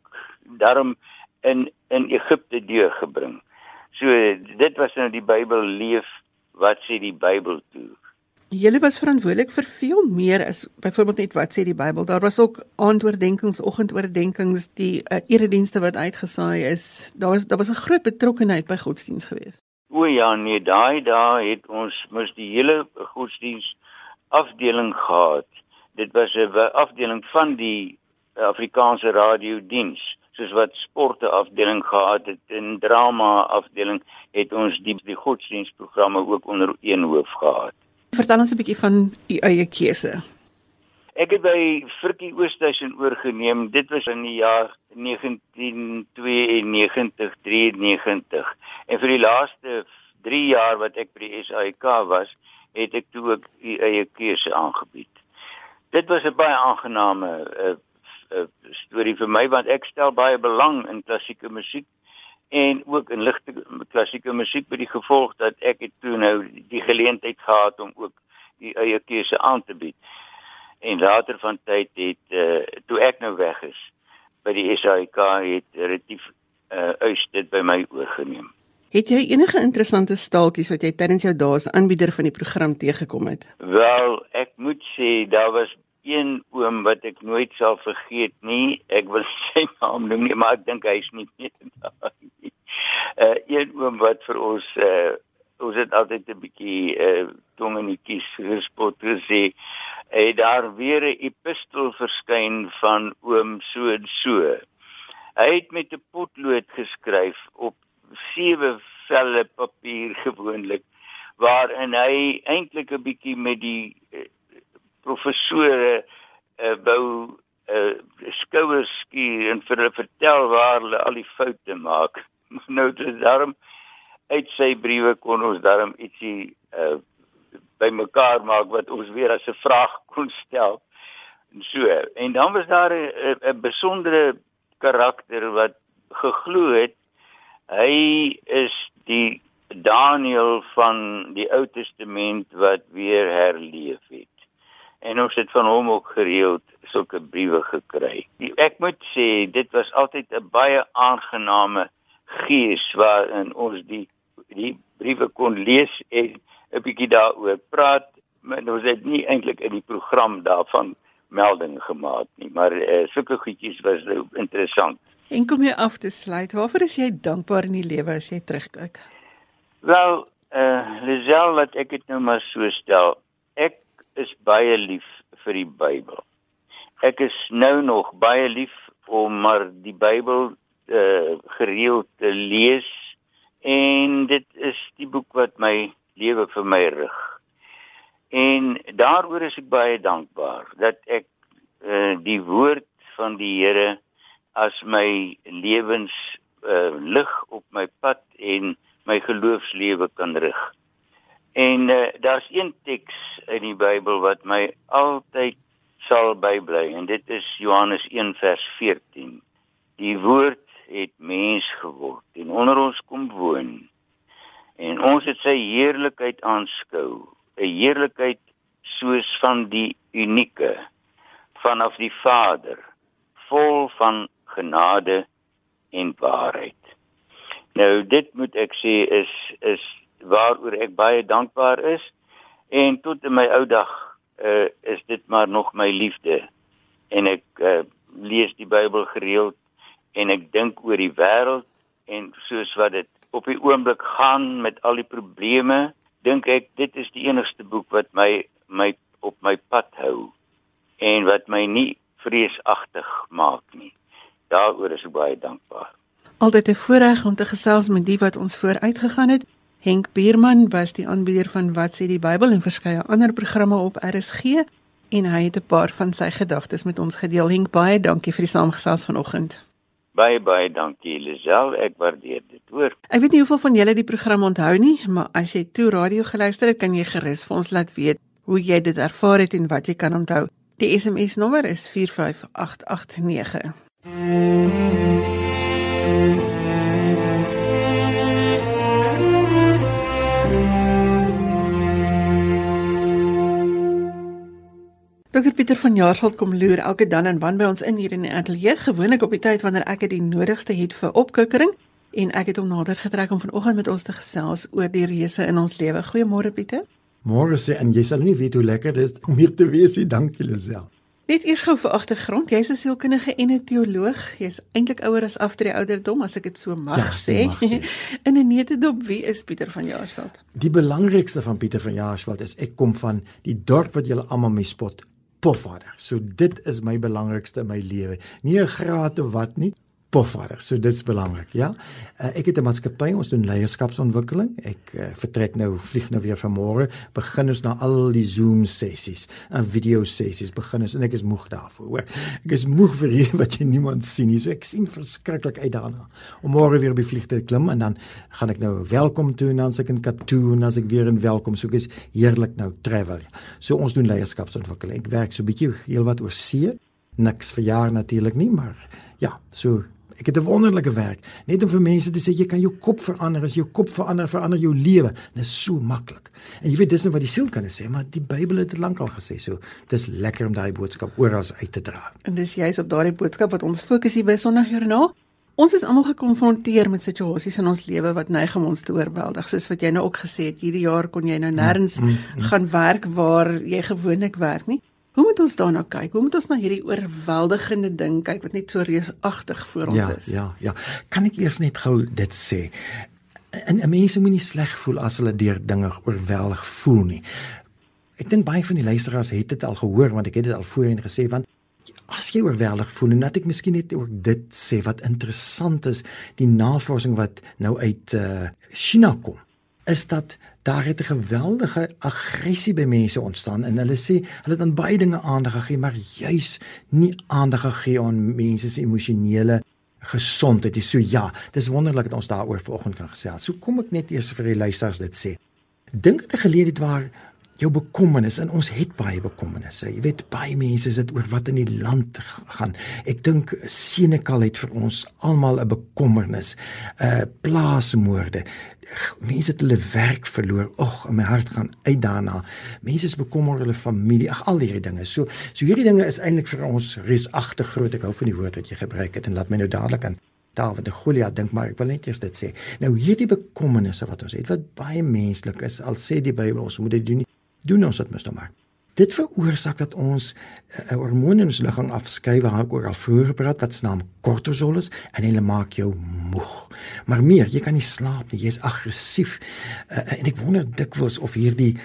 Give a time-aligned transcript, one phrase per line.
[0.58, 0.96] daarom
[1.42, 3.42] in in Egipte deurgebring.
[3.92, 4.06] So
[4.58, 6.08] dit was nou die Bybel leef
[6.52, 7.90] wat sê die Bybel toe.
[8.50, 12.06] Julle was verantwoordelik vir veel meer as byvoorbeeld net wat sê die Bybel.
[12.10, 17.12] Daar was ook aandoordenkings, oggendoordenkings, die uh, eredienste wat uitgesaai is.
[17.14, 19.62] Daar was daar was 'n groot betrokkeheid by godsdiens geweest.
[19.94, 23.76] O ja, nee, daai daai het ons mos die hele godsdiens
[24.30, 25.48] afdeling gehad.
[25.94, 28.00] Dit was 'n afdeling van die
[28.34, 35.16] Afrikaanse radiodiens, soos wat sporte afdeling gehad het en drama afdeling het ons die die
[35.16, 37.74] godsdienstprogramme ook onder een hoof gehad.
[38.18, 40.22] Vertel ons 'n bietjie van u eie keuse.
[41.14, 43.72] Ek het by Frikkie Oostuisen oorgeneem.
[43.72, 48.56] Dit was in die jaar 1992 93.
[48.88, 49.86] En vir die laaste
[50.22, 52.38] 3 jaar wat ek by die SAIK was,
[52.74, 55.10] het ek toe ook u eie keuse aangebied.
[55.92, 57.76] Dit was 'n baie aangename uh,
[58.38, 61.86] uh, storie vir my want ek stel baie belang in klassieke musiek
[62.50, 63.54] en ook in ligte
[63.92, 68.16] klassieke musiek by die gevolg dat ek het toe nou die geleentheid gehad om ook
[68.58, 69.96] die eie keuse aan te bied.
[70.80, 73.80] En later van tyd het uh, toe ek nou weg is
[74.44, 76.24] by die SAIK het relatief
[76.72, 78.50] uh, uit dit by my oorgeneem.
[78.90, 82.74] Het jy enige interessante staaltjies wat jy tydens jou dae as aanbieder van die program
[82.74, 83.46] teëgekom het?
[83.62, 85.76] Wel, ek moet sê daar was
[86.10, 88.82] een oom wat ek nooit sal vergeet nie.
[89.00, 92.54] Ek wil sy naam noem nie, maar ek dink hy is nie meer daar nie.
[93.20, 95.18] Uh een oom wat vir ons uh
[95.60, 97.28] ons het altyd 'n bietjie uh
[97.60, 99.42] tong in die kies gespot gesê.
[100.16, 104.56] Hy daar weer 'n epistel verskyn van oom so en so.
[105.36, 107.76] Hy het met 'n potlood geskryf op
[108.34, 110.84] sewe velle papier gewoonlik
[111.40, 113.96] waarin hy eintlik 'n bietjie met die
[115.06, 116.04] professore
[116.60, 117.04] uh, wou
[117.70, 117.94] uh,
[118.42, 122.22] skouers skuur en vir hulle vertel waar hulle al die foute maak.
[122.78, 123.56] nou dis daarom
[124.30, 127.00] uit sy briewe kon ons daarom ietsie uh,
[127.80, 130.82] bymekaar maak wat ons weer as 'n vraag kon stel.
[131.54, 134.38] En so en dan was daar 'n besondere
[134.78, 135.76] karakter wat
[136.10, 136.96] geglo het
[137.70, 138.74] Hy is
[139.06, 144.39] die Daniel van die Ou Testament wat weer herleef het.
[145.00, 148.28] En ons het van hom ook gereeld sulke briewe gekry.
[148.56, 151.90] Ek moet sê dit was altyd 'n baie aangename
[152.46, 154.08] gees waarin ons die
[154.48, 158.08] die briewe kon lees en 'n bietjie daaroor praat.
[158.42, 160.96] Maar ons het nie eintlik in die program daarvan
[161.28, 164.98] melding gemaak nie, maar uh, sulke goedjies was nou interessant.
[165.30, 168.40] En kom jy af te sluit, waarvoor is jy dankbaar in die lewe as jy
[168.40, 168.98] terugkyk?
[169.86, 173.18] Wel, eh uh, Lisel, laat ek dit nou maar so stel.
[173.54, 173.78] Ek
[174.16, 175.06] is baie lief
[175.44, 176.24] vir die Bybel.
[177.06, 178.74] Ek is nou nog baie lief
[179.08, 182.88] om maar die Bybel uh, gereeld te lees
[183.62, 187.18] en dit is die boek wat my lewe vir my rig.
[188.30, 191.26] En daaroor is ek baie dankbaar dat ek
[191.82, 193.98] uh, die woord van die Here
[194.54, 196.14] as my lewens
[196.64, 198.76] uh, lig op my pad en
[199.10, 200.60] my geloofslewe kan rig.
[201.52, 205.58] En uh, daar's een teks in die Bybel wat my altyd
[206.08, 209.42] sal bybly en dit is Johannes 1 vers 14.
[210.00, 213.90] Die woord het mens geword en onder ons kom woon.
[214.80, 218.40] En ons het sy heerlikheid aanskou, 'n heerlikheid
[218.82, 220.78] soos van die unieke
[221.60, 222.80] vanaf die Vader,
[223.50, 225.26] vol van genade
[225.92, 226.96] en waarheid.
[227.74, 229.84] Nou dit moet ek sê is is
[230.24, 232.04] waaroor ek baie dankbaar is
[232.70, 233.90] en tot in my ou dag
[234.44, 236.42] uh, is dit maar nog my liefde
[237.10, 237.84] en ek uh,
[238.16, 239.58] lees die Bybel gereeld
[240.14, 241.68] en ek dink oor die wêreld
[242.10, 245.94] en soos wat dit op die oomblik gaan met al die probleme
[246.26, 248.94] dink ek dit is die enigste boek wat my my
[249.26, 250.32] op my pad hou
[251.00, 253.94] en wat my nie vreesagtig maak nie
[254.50, 255.94] daaroor is ek baie dankbaar.
[256.38, 259.44] Altyd 'n voorreg om te gesels met die wat ons vooruitgegaan het.
[259.80, 263.96] Henk Bierman was die aanbieder van Wat sê die Bybel en verskeie ander programme op
[264.04, 264.66] RSG
[265.16, 267.50] en hy het 'n paar van sy gedagtes met ons gedeel.
[267.50, 269.62] Henk, baie dankie vir die saamgesels vanoggend.
[270.12, 272.96] Baie baie dankie Lisel, ek waardeer dit, hoor.
[273.08, 276.24] Ek weet nie hoeveel van julle die program onthou nie, maar as jy toe radio
[276.24, 279.68] geluister het, kan jy gerus vir ons laat weet hoe jy dit ervaar het en
[279.68, 280.48] wat jy kan onthou.
[280.78, 283.74] Die SMS nommer is 45889.
[295.32, 298.24] Dokter Pieter van Jaarsveld kom loer elke dan en wan by ons in hier in
[298.26, 301.76] die ateljee, gewoonlik op die tyd wanneer ek dit nodigste het vir opkikkering
[302.18, 305.46] en ek het hom nader getrek om vanoggend met ons te gesels oor die reëse
[305.46, 306.02] in ons lewe.
[306.08, 306.82] Goeiemôre Pieter.
[307.22, 310.00] Môre sê en jy sal nie weet hoe lekker dit is om hier te wees
[310.00, 310.08] nie.
[310.10, 310.88] Dankie Lisel.
[311.30, 314.18] Net eers gou vir agtergrond, jy's 'n sielkundige en 'n teoloog.
[314.40, 317.46] Jy's eintlik ouer as af die ouderdom as ek dit so mag ja, sê.
[317.62, 317.86] sê.
[318.26, 320.42] In 'n netedop, wie is Pieter van Jaarsveld?
[320.54, 324.50] Die belangrikste van Pieter van Jaarsveld is ek kom van die dorp wat julle almal
[324.50, 325.06] mee spot.
[325.40, 325.94] Pofvader.
[325.98, 328.20] So dit is my belangrikste in my lewe.
[328.42, 329.74] Nie 'n graad of wat nie,
[330.10, 330.58] pofvader.
[330.62, 331.70] So dit's belangrik, ja.
[332.18, 334.58] Uh, ek het 'n maatskappy, ons doen leierskapsontwikkeling.
[334.66, 336.90] Ek uh, vertrek nou, vlieg nou weer vanmôre.
[337.14, 341.24] Begin ons na al die Zoom sessies en video sessies begin ons en ek is
[341.24, 342.06] moeg daarvoor, hoor.
[342.46, 344.40] Ek is moeg vir hier wat jy niemand sien nie.
[344.40, 346.10] So ek sien verskriklik uit daarna
[346.42, 347.98] om môre weer op die vlieg te klim en dan
[348.40, 351.08] gaan ek nou welkom toe en dan se ek in Katoen en as ek weer
[351.08, 353.22] in welkom so ek is heerlik nou travel.
[353.60, 355.06] So ons doen leierskapsontwikkeling.
[355.06, 356.74] Ek werk so bietjie heelwat oor see.
[357.20, 358.76] Niks vir jaar natuurlik nie, maar
[359.20, 359.84] ja, so
[360.20, 363.00] Ek het 'n wonderlike werk, net om vir mense te sê jy kan jou kop
[363.00, 365.14] verander, as jou kop verander, verander jou lewe.
[365.34, 366.30] Dit is so maklik.
[366.62, 368.80] En jy weet dis net wat die siel kan sê, maar die Bybel het dit
[368.80, 372.12] lankal gesê, so dis lekker om daai boodskap oral uit te dra.
[372.24, 375.14] En dis juist op daardie boodskap wat ons fokus hier by Sondagjoernaal.
[375.60, 379.50] Ons is almal gekonfronteer met situasies in ons lewe wat neig om ons te oorweldig.
[379.50, 382.38] Soos wat jy nou ook gesê het, hierdie jaar kon jy nou nêrens mm, mm,
[382.38, 382.46] mm.
[382.52, 384.80] gaan werk waar jy gewoonlik werk nie.
[385.20, 386.14] Hoe moet ons daarna kyk?
[386.16, 390.06] Hoe moet ons na hierdie oorweldigende ding kyk wat net so reusagtig voor ons ja,
[390.16, 390.30] is?
[390.32, 390.74] Ja, ja.
[391.12, 392.70] Kan ek eers net gou dit sê?
[393.66, 397.20] En, en mense moenie sleg voel as hulle deur dinge oorweldig voel nie.
[398.24, 400.64] Ek dink baie van die luisteraars het dit al gehoor want ek het dit al
[400.64, 401.50] voorheen gesê want
[402.16, 406.06] as jy oorweldig voel en dat ek miskien net ook dit sê wat interessant is,
[406.40, 409.36] die navorsing wat nou uit uh, China kom,
[409.84, 414.62] is dat daar het 'n geweldige aggressie by mense ontstaan en hulle sê hulle het
[414.62, 419.64] aan baie dinge aandag gegee maar juis nie aandag gegee aan mense se emosionele
[420.00, 420.84] gesondheid.
[420.84, 423.44] So ja, dis wonderlik dat ons daaroor vanoggend kan gesels.
[423.44, 425.32] So kom ek net eers vir die luisteraars dit sê.
[425.92, 427.10] Dink dit 'n geleentheid waar
[427.60, 429.90] jou bekommernis en ons het baie bekommernisse.
[429.92, 432.22] Jy weet baie mense sit oor wat in die land
[432.56, 432.76] gaan.
[433.10, 436.56] Ek dink Senekal het vir ons almal 'n bekommernis.
[437.02, 438.46] Uh plaasmoorde.
[439.20, 440.72] Mense het hulle werk verloor.
[440.78, 442.44] Ag, my hart gaan uit daarna.
[442.82, 444.32] Mense is bekommerd oor hulle familie.
[444.32, 445.06] Ag, al hierdie dinge.
[445.06, 447.94] So so hierdie dinge is eintlik vir ons reusagtig groot.
[447.94, 450.18] Ek hou van die woord wat jy gebruik het en laat my nou dadelik aan
[450.54, 452.54] Dawid de Goliat dink maar ek wil net eers dit sê.
[452.80, 456.80] Nou hierdie bekommernisse wat ons het wat baie menslik is, al sê die Bybel ons
[456.80, 457.26] moet dit doen
[457.62, 458.52] doen ons dit mos nou maar.
[459.00, 462.94] Dit veroorsaak dat ons 'n uh, hormoon in ons liggaam afskei waar ek oor al
[462.94, 465.96] vroeër gepraat wat se naam kortisol is en hulle maak jou
[466.32, 466.68] moeg.
[467.06, 469.40] Maar meer, jy kan nie slaap nie, jy's aggressief.
[469.88, 471.78] Uh, en ek wonder dikwels of hierdie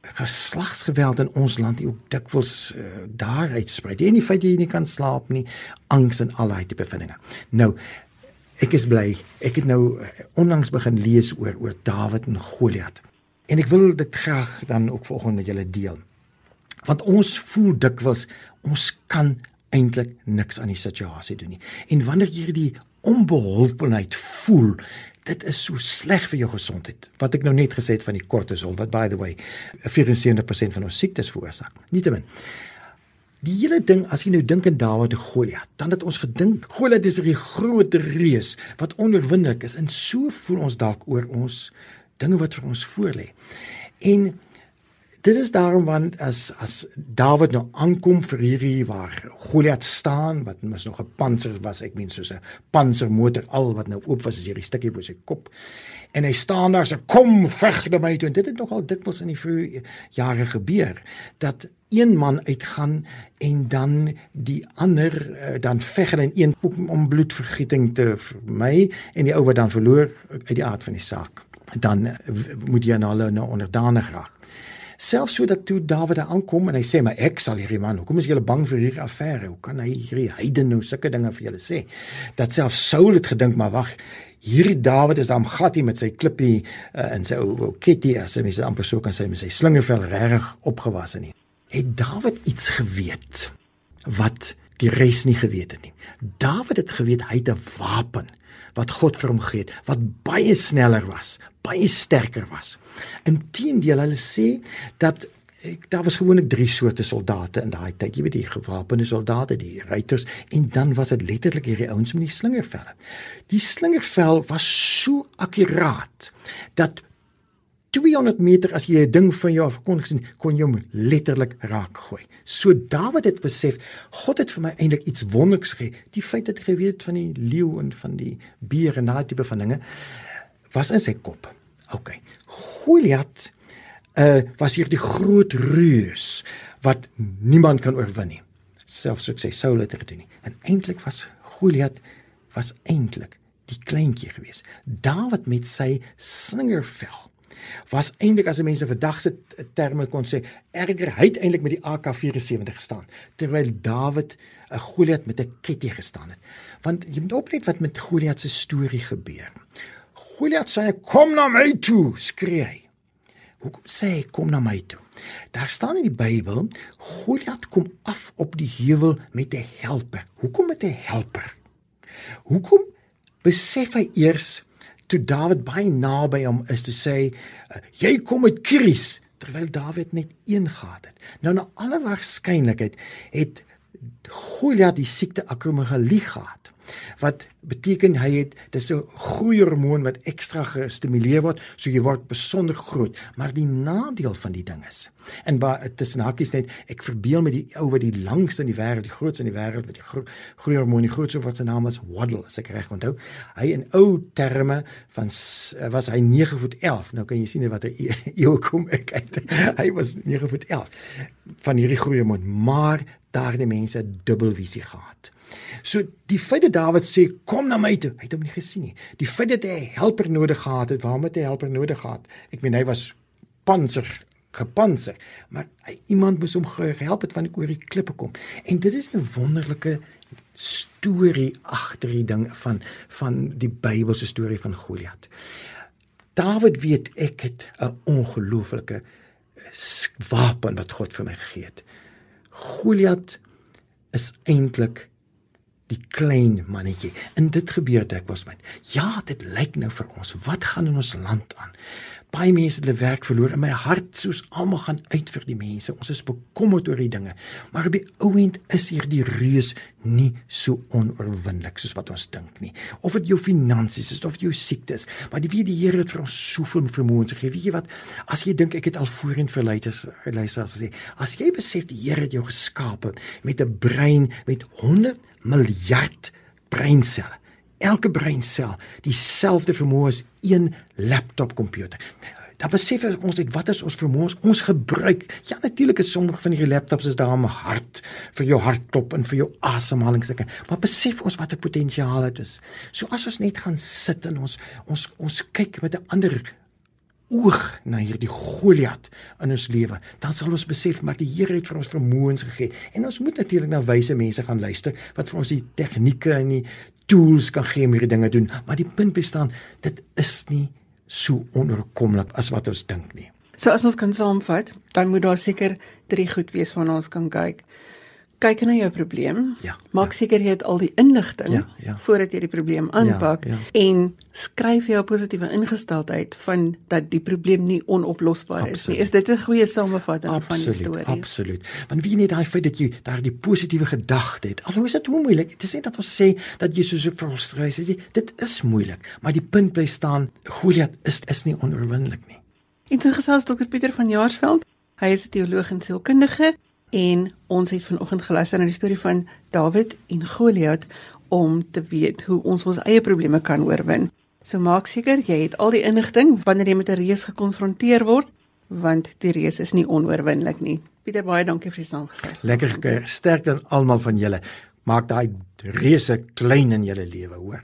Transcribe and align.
geslagsgeweld 0.00 1.18
in 1.20 1.32
ons 1.36 1.58
land 1.58 1.84
ook 1.84 1.96
dikwels 2.08 2.74
uh, 2.76 2.84
daar 3.08 3.48
uitsprei. 3.50 3.96
Jy 3.96 4.10
nie 4.10 4.22
feit 4.22 4.42
jy 4.44 4.56
nie 4.56 4.68
kan 4.68 4.86
slaap 4.86 5.28
nie, 5.28 5.46
angs 5.86 6.20
en 6.20 6.34
al 6.36 6.48
daai 6.48 6.66
tipe 6.66 6.84
vindinge. 6.84 7.16
Nou 7.50 7.74
ek 8.60 8.74
is 8.74 8.86
bly. 8.86 9.16
Ek 9.40 9.56
het 9.56 9.64
nou 9.64 10.00
onlangs 10.34 10.70
begin 10.70 11.00
lees 11.00 11.32
oor 11.38 11.54
oor 11.56 11.76
Dawid 11.82 12.26
en 12.26 12.38
Goliat. 12.38 13.02
En 13.48 13.58
ek 13.58 13.70
wil 13.72 13.94
dit 13.96 14.14
graag 14.24 14.62
dan 14.68 14.90
ook 14.92 15.06
volgende 15.08 15.40
met 15.40 15.46
julle 15.48 15.64
deel. 15.70 15.98
Want 16.84 17.02
ons 17.02 17.38
voel 17.50 17.72
dikwels 17.80 18.26
ons 18.68 18.90
kan 19.06 19.36
eintlik 19.74 20.14
niks 20.24 20.60
aan 20.60 20.72
die 20.72 20.78
situasie 20.78 21.36
doen 21.36 21.56
nie. 21.56 21.60
En 21.92 22.04
wanneer 22.04 22.30
jy 22.32 22.48
hierdie 22.48 22.70
onbeholpenheid 23.08 24.14
voel, 24.16 24.74
dit 25.28 25.44
is 25.48 25.60
so 25.68 25.80
sleg 25.82 26.24
vir 26.30 26.42
jou 26.44 26.50
gesondheid. 26.54 27.10
Wat 27.20 27.36
ek 27.36 27.44
nou 27.46 27.54
net 27.56 27.76
gesê 27.76 27.98
het 27.98 28.06
van 28.06 28.16
die 28.16 28.24
kortisol 28.24 28.76
wat 28.78 28.92
by 28.92 29.06
the 29.12 29.20
way 29.20 29.34
74% 29.84 30.76
van 30.76 30.88
ons 30.88 31.00
siektes 31.00 31.32
veroorsaak. 31.32 31.74
Nietemin. 31.92 32.24
Die 33.46 33.54
hele 33.60 33.78
ding 33.86 34.02
as 34.10 34.24
jy 34.26 34.32
nou 34.34 34.42
dink 34.42 34.66
aan 34.66 34.80
Dawid 34.80 35.12
en 35.14 35.20
Goliat, 35.28 35.68
dan 35.78 35.92
het 35.94 36.02
ons 36.02 36.18
gedink 36.24 36.64
Goliat 36.74 37.04
is 37.06 37.20
'n 37.20 37.34
groot 37.34 37.94
reus 37.94 38.56
wat 38.78 38.96
onoorwinnelik 38.98 39.62
is 39.62 39.76
en 39.76 39.86
so 39.88 40.28
voel 40.28 40.64
ons 40.66 40.76
dalk 40.76 41.06
oor 41.06 41.24
ons 41.30 41.70
dinge 42.18 42.38
wat 42.38 42.54
vir 42.58 42.68
ons 42.68 42.84
voorlê. 42.94 43.30
En 43.98 44.28
Dit 45.20 45.36
is 45.36 45.50
daarom 45.50 45.84
want 45.84 46.20
as 46.22 46.52
as 46.62 46.86
Dawid 46.94 47.52
nou 47.52 47.64
aankom 47.72 48.20
vir 48.30 48.38
hierdie 48.38 48.84
waar 48.86 49.12
Goliat 49.50 49.84
staan 49.84 50.44
wat 50.46 50.62
mos 50.62 50.84
nog 50.86 51.00
'n 51.00 51.10
panser 51.16 51.58
was, 51.60 51.82
ek 51.82 51.94
meen 51.94 52.10
soos 52.10 52.32
'n 52.32 52.40
pansermotor 52.70 53.44
al 53.48 53.74
wat 53.74 53.88
nou 53.88 54.00
oop 54.06 54.22
was 54.22 54.38
as 54.38 54.46
hierdie 54.46 54.64
stukkie 54.64 54.90
bo 54.90 55.00
sy 55.00 55.16
kop. 55.24 55.50
En 56.12 56.24
hy 56.24 56.32
staan 56.32 56.72
daar 56.72 56.86
so 56.86 56.96
kom 57.06 57.50
veg 57.50 57.90
na 57.90 57.98
my 57.98 58.16
toe 58.16 58.26
en 58.26 58.32
dit 58.32 58.46
het 58.46 58.56
nogal 58.56 58.86
dikwels 58.86 59.20
in 59.20 59.26
die 59.26 59.38
vroeë 59.38 59.82
jare 60.10 60.46
gebeur 60.46 61.02
dat 61.38 61.68
een 61.88 62.16
man 62.16 62.46
uitgaan 62.46 63.06
en 63.38 63.68
dan 63.68 64.16
die 64.32 64.66
ander 64.74 65.30
uh, 65.30 65.60
dan 65.60 65.80
veg 65.80 66.12
in 66.12 66.32
een 66.34 66.54
om 66.88 67.08
bloedvergieting 67.08 67.94
te 67.94 68.14
vermy 68.16 68.90
en 69.14 69.24
die 69.24 69.34
ou 69.34 69.44
wat 69.44 69.56
dan 69.56 69.70
verloor 69.70 70.10
uit 70.30 70.54
die 70.54 70.64
aard 70.64 70.84
van 70.84 70.92
die 70.92 71.02
saak 71.02 71.47
dan 71.74 72.08
moet 72.66 72.84
jy 72.84 72.96
nou 72.96 73.12
hulle 73.12 73.30
nou 73.30 73.46
onderdanig 73.50 74.10
raak. 74.12 74.32
Selfs 74.98 75.36
sodat 75.38 75.60
toe 75.62 75.78
Dawid 75.78 76.18
aankom 76.18 76.72
en 76.72 76.74
hy 76.74 76.82
sê 76.82 76.98
maar 77.06 77.18
ek 77.22 77.38
sal 77.38 77.60
hierdie 77.60 77.78
man 77.78 78.00
hoekom 78.00 78.18
is 78.18 78.26
julle 78.26 78.42
bang 78.42 78.64
vir 78.66 78.80
hierdie 78.82 79.02
affære? 79.04 79.46
Hoe 79.46 79.60
kan 79.62 79.78
hy 79.78 79.92
hierdie 79.92 80.32
heiden 80.34 80.72
nou 80.72 80.80
sulke 80.82 81.12
dinge 81.14 81.30
vir 81.36 81.44
julle 81.50 81.60
sê? 81.62 81.84
Dat 82.34 82.56
selfs 82.56 82.80
Saul 82.88 83.14
het 83.14 83.30
gedink 83.30 83.54
maar 83.60 83.70
wag 83.76 83.92
hierdie 84.42 84.80
Dawid 84.82 85.20
is 85.22 85.30
dan 85.30 85.46
glad 85.46 85.78
nie 85.78 85.84
met 85.86 86.02
sy 86.02 86.10
klippie 86.18 86.64
uh, 86.64 87.12
en 87.12 87.26
sy 87.26 87.38
ou 87.38 87.70
kitty 87.82 88.16
as 88.18 88.34
hy 88.38 88.44
mense 88.46 88.64
amper 88.66 88.86
so 88.86 89.02
kan 89.04 89.14
sê 89.14 89.28
met 89.30 89.38
sy 89.38 89.52
slingervel 89.54 90.02
reg 90.10 90.50
opgewasse 90.66 91.22
nie. 91.22 91.30
Het 91.70 91.94
Dawid 91.98 92.42
iets 92.50 92.72
geweet 92.80 93.48
wat 94.18 94.54
die 94.82 94.90
res 94.94 95.24
nie 95.28 95.36
geweet 95.38 95.76
het 95.76 95.86
nie? 95.86 95.94
Dawid 96.42 96.82
het 96.82 96.96
geweet 96.98 97.26
hy 97.30 97.38
het 97.38 97.54
'n 97.54 97.62
wapen 97.78 98.34
wat 98.74 98.90
God 98.98 99.16
vir 99.16 99.30
hom 99.30 99.40
gegee 99.42 99.66
het 99.66 99.72
wat 99.86 100.02
baie 100.24 100.54
sneller 100.54 101.06
was, 101.06 101.38
baie 101.68 101.88
sterker 101.88 102.46
was. 102.52 102.76
Inteendeel, 103.28 104.00
hulle 104.04 104.18
sê 104.18 104.56
dat 105.02 105.28
ek 105.66 105.88
daar 105.90 106.04
was 106.06 106.20
gewoonlik 106.20 106.46
drie 106.52 106.68
soorte 106.70 107.02
soldate 107.02 107.64
in 107.64 107.72
daai 107.74 107.90
tyd. 107.98 108.14
Jy 108.14 108.24
weet 108.28 108.36
die 108.36 108.46
gewapende 108.46 109.06
soldate, 109.08 109.58
die 109.58 109.82
ruiters 109.88 110.26
en 110.54 110.68
dan 110.74 110.94
was 110.94 111.10
dit 111.14 111.24
letterlik 111.26 111.66
hierdie 111.66 111.90
ouens 111.90 112.14
met 112.14 112.28
die 112.28 112.34
slingervelle. 112.34 112.94
Die 113.50 113.62
slingervel 113.62 114.44
was 114.46 114.68
so 115.02 115.26
akkuraat 115.36 116.30
dat 116.78 117.02
200 117.96 118.38
meter 118.38 118.74
as 118.76 118.86
jy 118.86 119.06
'n 119.06 119.10
ding 119.10 119.34
van 119.34 119.52
jou 119.52 119.66
af 119.66 119.82
kon 119.82 120.00
gesien, 120.00 120.24
kon 120.36 120.56
jy 120.56 120.62
hom 120.62 120.82
letterlik 120.92 121.56
raak 121.58 121.96
gooi. 121.96 122.22
So 122.44 122.72
Dawid 122.74 123.24
het 123.24 123.40
besef, 123.40 123.78
God 124.10 124.38
het 124.38 124.52
vir 124.52 124.62
my 124.62 124.74
eintlik 124.76 125.06
iets 125.06 125.22
wonderliks 125.22 125.72
gegee. 125.72 125.94
Die 126.10 126.22
feit 126.22 126.46
dat 126.46 126.58
hy 126.58 126.64
geweet 126.64 126.92
het 126.92 127.02
van 127.02 127.14
die 127.14 127.32
leeu 127.34 127.78
en 127.80 127.92
van 127.92 128.16
die 128.16 128.38
beer 128.58 128.96
en 128.96 129.06
daai 129.06 129.24
tipe 129.24 129.44
van 129.44 129.58
dinge 129.58 129.80
was 130.72 130.90
in 130.90 131.00
sy 131.00 131.14
kop. 131.14 131.57
OK. 131.96 132.12
Goliat 132.46 133.52
uh 134.18 134.42
was 134.58 134.74
hier 134.74 134.88
die 134.90 135.00
groot 135.00 135.52
reus 135.52 136.44
wat 136.82 137.08
niemand 137.38 137.80
kan 137.84 137.96
oorwin 137.98 138.32
nie. 138.34 138.42
Selfs 138.84 139.28
sukses 139.28 139.58
Saul 139.58 139.84
het 139.84 139.94
gedoen 139.94 140.24
nie. 140.24 140.30
En 140.42 140.56
eintlik 140.62 141.00
was 141.04 141.26
Goliat 141.58 142.00
was 142.56 142.74
eintlik 142.82 143.38
die 143.68 143.78
kleintjie 143.84 144.30
gewees. 144.32 144.64
Dawid 144.84 145.46
met 145.46 145.66
sy 145.68 145.98
slingervel 146.16 147.28
was 147.92 148.10
eintlik 148.22 148.48
as 148.50 148.60
mense 148.64 148.86
vandag 148.88 149.20
se 149.20 149.34
terme 149.76 150.06
kon 150.10 150.26
sê 150.28 150.40
erger 150.72 151.12
hy 151.18 151.30
het 151.30 151.40
eintlik 151.40 151.64
met 151.64 151.76
die 151.76 151.82
AK74 151.84 152.78
gestaan 152.78 153.04
terwyl 153.40 153.70
Dawid 153.82 154.36
'n 154.70 154.78
Goliat 154.78 155.26
met 155.26 155.40
'n 155.40 155.52
ketting 155.60 155.94
gestaan 155.94 156.30
het 156.30 156.40
want 156.82 157.04
jy 157.08 157.20
moet 157.20 157.32
oplet 157.32 157.64
wat 157.64 157.80
met 157.80 157.98
Goliat 157.98 158.40
se 158.40 158.48
storie 158.48 159.04
gebeur 159.04 159.52
Goliat 160.38 160.70
sê 160.70 160.92
kom 161.02 161.34
na 161.34 161.48
my 161.50 161.72
toe 161.82 162.14
skree 162.14 162.62
hy. 162.62 162.80
Hoekom 163.64 163.82
sê 163.90 164.12
hy 164.12 164.24
kom 164.30 164.50
na 164.50 164.60
my 164.62 164.78
toe 164.86 165.02
daar 165.50 165.68
staan 165.68 165.96
in 165.96 166.06
die 166.08 166.14
Bybel 166.14 166.68
Goliat 166.96 167.68
kom 167.68 167.86
af 168.02 168.32
op 168.36 168.56
die 168.58 168.70
heuwel 168.78 169.18
met 169.32 169.54
'n 169.54 169.66
helper. 169.80 170.24
Hoekom 170.34 170.66
met 170.66 170.82
'n 170.82 170.94
helper? 170.94 171.56
Hoekom 172.42 172.82
besef 173.42 173.92
hy 173.92 174.10
eers 174.14 174.64
toe 175.06 175.24
Dawid 175.24 175.64
baie 175.64 175.90
naby 175.90 176.44
hom 176.44 176.64
is 176.68 176.82
te 176.82 176.92
sê 176.92 177.34
uh, 177.34 177.76
jy 177.92 178.18
kom 178.18 178.40
met 178.40 178.60
Kiris 178.60 179.20
terwyl 179.38 179.70
Dawid 179.70 180.12
net 180.12 180.30
een 180.44 180.70
gehad 180.70 181.06
het. 181.06 181.16
Nou 181.40 181.54
na 181.54 181.68
alle 181.74 182.02
waarskynlikheid 182.02 182.94
het 183.30 183.64
Goliat 184.28 184.96
die 184.96 185.06
siekte 185.06 185.46
akromegalie 185.46 186.20
gehad 186.20 186.72
wat 187.20 187.46
beteken 187.60 188.16
hy 188.22 188.30
het 188.38 188.54
dis 188.70 188.90
'n 188.92 189.02
groeihormoon 189.14 190.02
wat 190.02 190.18
ekstra 190.22 190.62
gestimuleer 190.64 191.42
word 191.42 191.60
so 191.76 191.90
jy 191.90 192.00
word 192.00 192.28
besonder 192.28 192.74
groot. 192.74 193.16
Maar 193.36 193.52
die 193.52 193.66
nadeel 193.66 194.34
van 194.34 194.52
die 194.52 194.62
ding 194.62 194.84
is 194.88 195.10
en 195.44 195.58
waar 195.58 195.88
tussen 195.94 196.20
hakies 196.20 196.52
net 196.52 196.70
ek 196.88 197.02
verbeel 197.02 197.42
met 197.42 197.52
die 197.52 197.66
ou 197.80 197.90
wat 197.90 198.00
die 198.00 198.22
langste 198.24 198.62
in 198.62 198.70
die 198.70 198.78
wêreld 198.78 199.06
die 199.06 199.12
grootste 199.12 199.44
in 199.44 199.52
die 199.52 199.58
wêreld 199.58 199.86
met 199.86 199.98
die 199.98 200.02
gro 200.02 200.24
groeihormoon 200.56 201.06
die 201.06 201.12
grootste 201.12 201.40
wat 201.40 201.56
sy 201.56 201.66
naam 201.68 201.86
is 201.86 202.00
Waddle 202.08 202.44
as 202.46 202.58
ek 202.58 202.70
reg 202.74 202.90
onthou. 202.90 203.16
Hy 203.56 203.72
in 203.72 203.86
ou 203.92 204.18
terme 204.34 204.82
van 205.16 205.30
was 205.92 206.10
hy 206.12 206.20
9 206.24 206.58
voet 206.58 206.78
11 206.80 207.12
nou 207.12 207.24
kan 207.24 207.38
jy 207.38 207.46
sien 207.46 207.68
wat 207.68 207.82
hy 207.88 208.10
eeu 208.42 208.56
kom 208.58 208.88
ek 208.88 209.12
uit. 209.12 209.40
Hy 209.78 209.90
was 209.96 210.16
9 210.24 210.48
voet 210.48 210.68
11 210.68 210.88
van 211.66 211.80
hierdie 211.80 212.00
groeihormoon 212.00 212.46
maar 212.64 213.04
daardie 213.30 213.68
mense 213.68 214.02
dubbelvisie 214.24 214.82
gehad 214.82 215.32
So 215.82 216.02
die 216.26 216.38
feit 216.38 216.62
dat 216.62 216.72
Dawid 216.72 217.04
sê 217.04 217.28
kom 217.44 217.68
na 217.68 217.76
my 217.76 217.96
toe, 217.96 218.12
hy 218.18 218.26
het 218.26 218.32
hom 218.32 218.42
nie 218.42 218.54
gesien 218.54 218.82
nie. 218.82 218.94
Die 219.16 219.26
feit 219.26 219.48
dat 219.48 219.62
hy 219.62 219.80
'n 219.80 219.94
helper 220.00 220.30
nodig 220.30 220.62
gehad 220.62 220.90
het, 220.90 221.02
waarom 221.02 221.24
het 221.24 221.34
hy 221.34 221.40
'n 221.42 221.44
helper 221.44 221.70
nodig 221.70 222.00
gehad? 222.00 222.26
Ek 222.52 222.62
meen 222.62 222.74
hy 222.74 222.84
was 222.84 223.14
panser 223.64 224.24
gepanser, 224.58 225.16
maar 225.48 225.68
hy, 225.86 225.98
iemand 226.06 226.40
moes 226.42 226.56
hom 226.56 226.66
gehelp 226.66 227.26
het 227.26 227.34
wanneer 227.36 227.52
hy 227.52 227.62
oor 227.62 227.72
die 227.72 227.90
klippe 227.92 228.14
kom. 228.18 228.32
En 228.64 228.78
dit 228.78 228.94
is 228.94 229.10
'n 229.12 229.24
wonderlike 229.34 230.00
storie 230.52 231.52
agter 231.62 232.10
die 232.10 232.24
ding 232.24 232.48
van 232.64 232.82
van 233.20 233.58
die 233.58 233.68
Bybelse 233.68 234.26
storie 234.26 234.60
van 234.60 234.74
Goliat. 234.74 235.28
Dawid 236.34 236.80
weet 236.80 237.10
ek 237.16 237.40
het 237.40 237.68
'n 237.80 237.98
ongelooflike 238.04 239.02
wapen 240.28 240.76
wat 240.76 240.92
God 240.92 241.14
vir 241.14 241.24
my 241.24 241.34
gegee 241.34 241.64
het. 241.64 241.84
Goliat 242.50 243.38
is 244.10 244.32
eintlik 244.44 245.08
die 245.88 246.00
klein 246.12 246.62
mannetjie. 246.68 247.12
En 247.40 247.50
dit 247.54 247.70
gebeur 247.78 248.06
dit 248.08 248.28
was 248.28 248.44
my. 248.48 248.56
Ja, 248.92 249.22
dit 249.24 249.42
lyk 249.56 249.76
nou 249.80 249.90
vir 249.90 250.06
ons. 250.18 250.36
Wat 250.44 250.64
gaan 250.74 250.90
in 250.90 251.00
ons 251.00 251.14
land 251.16 251.54
aan? 251.56 251.74
Baie 252.28 252.52
mense 252.52 252.76
het 252.76 252.84
hulle 252.84 252.98
werk 252.98 253.24
verloor 253.24 253.54
en 253.56 253.62
my 253.62 253.70
hart 253.72 254.18
soos 254.20 254.42
almal 254.60 254.82
gaan 254.82 254.98
uit 255.14 255.30
vir 255.32 255.44
die 255.48 255.56
mense. 255.56 255.94
Ons 255.96 256.10
is 256.12 256.20
bekommerd 256.28 256.90
oor 256.90 257.00
die 257.00 257.08
dinge. 257.08 257.32
Maar 257.72 257.88
op 257.88 257.94
die 257.94 258.02
ouend 258.20 258.58
is 258.76 258.90
hier 258.92 259.06
die 259.08 259.22
reus 259.24 259.70
nie 260.04 260.34
so 260.44 260.82
onoorwinnelik 260.92 261.80
soos 261.80 261.94
wat 261.96 262.12
ons 262.12 262.26
dink 262.34 262.60
nie. 262.60 262.74
Of 263.00 263.16
dit 263.16 263.30
jou 263.32 263.38
finansies 263.40 264.10
is 264.12 264.20
of 264.28 264.36
jou 264.42 264.52
siektes, 264.52 265.06
maar 265.32 265.40
die 265.40 265.50
weet 265.52 265.70
die 265.70 265.78
Here 265.78 266.02
het 266.02 266.12
vir 266.12 266.26
ons 266.26 266.36
soveel 266.52 266.90
vermoëns 266.92 267.32
gegee. 267.32 267.54
Weet 267.54 267.68
jy 267.70 267.74
wat? 267.78 267.88
As 268.28 268.44
jy 268.44 268.52
dink 268.60 268.76
ek 268.76 268.90
het 268.90 269.00
al 269.00 269.08
voorheen 269.08 269.48
vir 269.48 269.64
luisters 269.64 270.04
luisters 270.28 270.76
gesê, 270.76 270.92
as 271.16 271.38
jy 271.40 271.48
besef 271.56 271.88
die 271.88 272.02
Here 272.02 272.26
het 272.26 272.36
jou 272.36 272.44
geskape 272.44 273.14
met 273.48 273.64
'n 273.64 273.78
brein 273.80 274.28
met 274.44 274.68
100 274.84 275.16
miljard 275.42 276.32
breinselle. 276.68 277.36
Elke 277.78 278.10
breinsel 278.10 278.74
dieselfde 279.00 279.74
vermoë 279.74 280.08
as 280.08 280.24
een 280.42 280.74
laptop 280.96 281.54
komputer. 281.54 281.98
dan 282.58 282.72
besef 282.72 283.04
ons 283.22 283.36
net 283.38 283.52
wat 283.54 283.68
is 283.70 283.84
ons 283.86 283.96
vermoëns 284.00 284.34
ons 284.42 284.60
gebruik. 284.66 285.26
Ja 285.46 285.58
natuurlik 285.62 286.00
is 286.02 286.10
sommige 286.10 286.42
van 286.42 286.54
hierdie 286.56 286.72
laptops 286.72 287.06
is 287.06 287.18
daar 287.18 287.36
om 287.36 287.46
hart 287.46 288.02
vir 288.38 288.48
jou 288.50 288.58
hartklop 288.62 289.14
en 289.14 289.26
vir 289.30 289.44
jou 289.44 289.48
asemhalingsdinge, 289.60 290.46
maar 290.68 290.82
besef 290.82 291.22
ons 291.22 291.38
wat 291.38 291.52
'n 291.52 291.62
potensiaal 291.62 292.22
dit 292.22 292.38
is. 292.38 292.60
So 292.90 293.06
as 293.10 293.26
ons 293.26 293.38
net 293.38 293.58
gaan 293.58 293.78
sit 293.78 294.26
en 294.26 294.38
ons 294.38 294.58
ons 294.86 295.08
ons 295.18 295.44
kyk 295.52 295.82
met 295.82 295.94
'n 295.94 296.04
ander 296.08 296.42
oog 297.28 297.60
na 297.84 298.00
hierdie 298.00 298.30
Goliat 298.30 299.10
in 299.44 299.52
ons 299.54 299.68
lewe, 299.72 299.98
dan 300.22 300.34
sal 300.36 300.52
ons 300.52 300.66
besef 300.68 301.02
maar 301.04 301.18
die 301.18 301.28
Here 301.28 301.56
het 301.56 301.68
vir 301.68 301.80
ons 301.80 301.90
vermoëns 301.92 302.46
gegee. 302.48 302.72
En 302.96 303.08
ons 303.08 303.20
moet 303.24 303.36
natuurlik 303.36 303.72
na 303.72 303.82
wyse 303.84 304.16
mense 304.16 304.44
gaan 304.46 304.62
luister 304.62 304.96
wat 305.16 305.30
vir 305.30 305.42
ons 305.42 305.52
die 305.52 305.62
tegnieke 305.76 306.32
en 306.38 306.54
die 306.56 306.62
tools 307.08 307.50
kan 307.54 307.64
gee 307.64 307.88
om 307.88 307.96
hierdie 307.96 308.10
dinge 308.10 308.28
doen, 308.32 308.50
maar 308.66 308.76
die 308.76 308.88
punt 308.88 309.14
bestaan, 309.16 309.52
dit 309.84 310.02
is 310.20 310.42
nie 310.52 310.68
so 311.08 311.46
onoorkomlik 311.56 312.34
as 312.36 312.52
wat 312.52 312.68
ons 312.68 312.84
dink 312.88 313.14
nie. 313.16 313.30
So 313.58 313.72
as 313.72 313.84
ons 313.88 313.96
kan 313.98 314.12
saamvat, 314.14 314.74
dan 314.94 315.08
moet 315.10 315.24
daar 315.24 315.40
seker 315.40 315.78
drie 316.12 316.28
goed 316.30 316.52
wees 316.54 316.74
waarna 316.76 317.00
ons 317.00 317.08
kan 317.10 317.26
kyk. 317.32 317.64
Kyk 318.38 318.60
na 318.60 318.72
jou 318.76 318.90
probleem. 318.94 319.56
Ja, 319.66 319.76
Maak 319.90 320.12
ja. 320.12 320.18
seker 320.18 320.40
jy 320.40 320.48
het 320.54 320.62
al 320.62 320.78
die 320.78 320.92
inligting 320.94 321.48
Ja, 321.56 321.64
ja. 321.82 321.96
voordat 321.98 322.32
jy 322.32 322.38
die 322.44 322.48
probleem 322.48 322.86
aanpak 322.94 323.44
Ja, 323.50 323.56
en 323.72 324.14
skryf 324.30 324.86
jou 324.86 325.02
positiewe 325.02 325.48
ingesteldheid 325.50 326.36
van 326.44 326.76
dat 326.88 327.10
die 327.10 327.18
probleem 327.20 327.66
nie 327.66 327.82
onoplosbaar 327.86 328.68
is 328.68 328.86
nie. 328.86 328.98
Absoluut. 328.98 329.00
Is 329.00 329.10
dit 329.10 329.28
'n 329.28 329.42
goeie 329.42 329.66
samevatting 329.66 330.32
van 330.44 330.56
die 330.56 330.68
Absoluut, 330.68 330.76
storie? 330.76 331.04
absoluut. 331.06 331.66
Want 331.88 332.02
wie 332.02 332.16
net 332.16 332.28
daai 332.28 332.44
feit 332.44 332.62
dat 332.64 332.78
jy 332.78 332.92
daardie 333.02 333.32
positiewe 333.32 333.86
gedagte 333.86 334.48
het. 334.48 334.60
Alhoewel 334.62 334.84
is 334.86 334.92
dit 334.92 335.06
hoe 335.06 335.22
moeilik. 335.22 335.48
Dit 335.50 335.62
is 335.62 335.72
nie 335.72 335.82
dat 335.82 335.96
ons 335.96 336.22
sê 336.22 336.38
dat 336.58 336.76
jy 336.76 336.82
so 336.82 336.96
so 336.96 337.10
frustreer 337.10 337.66
is. 337.66 337.96
Dit 338.12 338.32
is 338.36 338.62
moeilik, 338.62 339.18
maar 339.20 339.32
die 339.32 339.42
punt 339.42 339.72
bly 339.72 339.86
staan, 339.86 340.30
Goliat 340.44 340.94
is 341.02 341.20
is 341.26 341.44
nie 341.44 341.56
onoorwinnelik 341.60 342.20
nie. 342.28 342.38
En 342.90 343.00
so 343.00 343.10
gesels 343.12 343.44
Dr 343.44 343.64
Pieter 343.66 343.92
van 343.92 344.08
Jaarsveld. 344.08 344.64
Hy 345.00 345.06
is 345.06 345.24
'n 345.26 345.28
teoloog 345.30 345.70
en 345.70 345.80
sielkundige 345.80 346.54
en 346.90 347.32
ons 347.46 347.70
het 347.70 347.84
vanoggend 347.84 348.22
geluister 348.22 348.58
na 348.58 348.64
die 348.64 348.76
storie 348.76 348.98
van 348.98 349.26
Dawid 349.50 349.96
en 350.08 350.26
Goliat 350.26 350.86
om 351.28 351.70
te 351.70 351.82
weet 351.82 352.24
hoe 352.28 352.42
ons 352.42 352.64
ons 352.66 352.80
eie 352.84 353.00
probleme 353.00 353.40
kan 353.40 353.62
oorwin. 353.62 354.10
So 354.42 354.58
maak 354.58 354.86
seker 354.86 355.20
jy 355.26 355.42
het 355.42 355.56
al 355.58 355.74
die 355.74 355.84
inligting 355.84 356.38
wanneer 356.44 356.68
jy 356.68 356.74
met 356.74 356.88
'n 356.90 357.00
reus 357.02 357.24
gekonfronteer 357.24 358.04
word, 358.04 358.32
want 358.68 359.08
die 359.18 359.32
reus 359.32 359.60
is 359.60 359.72
nie 359.72 359.88
onoorwinnelik 359.88 360.60
nie. 360.60 360.80
Pieter 361.02 361.24
baie 361.24 361.44
dankie 361.44 361.70
vir 361.70 361.82
die 361.82 361.90
saamgesels. 361.90 362.42
Lekker 362.42 363.02
sterkte 363.08 363.50
aan 363.50 363.62
almal 363.68 363.98
van 363.98 364.16
julle. 364.18 364.40
Maak 364.84 365.08
daai 365.08 365.30
reuse 365.62 366.24
klein 366.34 366.72
in 366.72 366.84
julle 366.84 367.06
lewe, 367.06 367.34
hoor. 367.34 367.62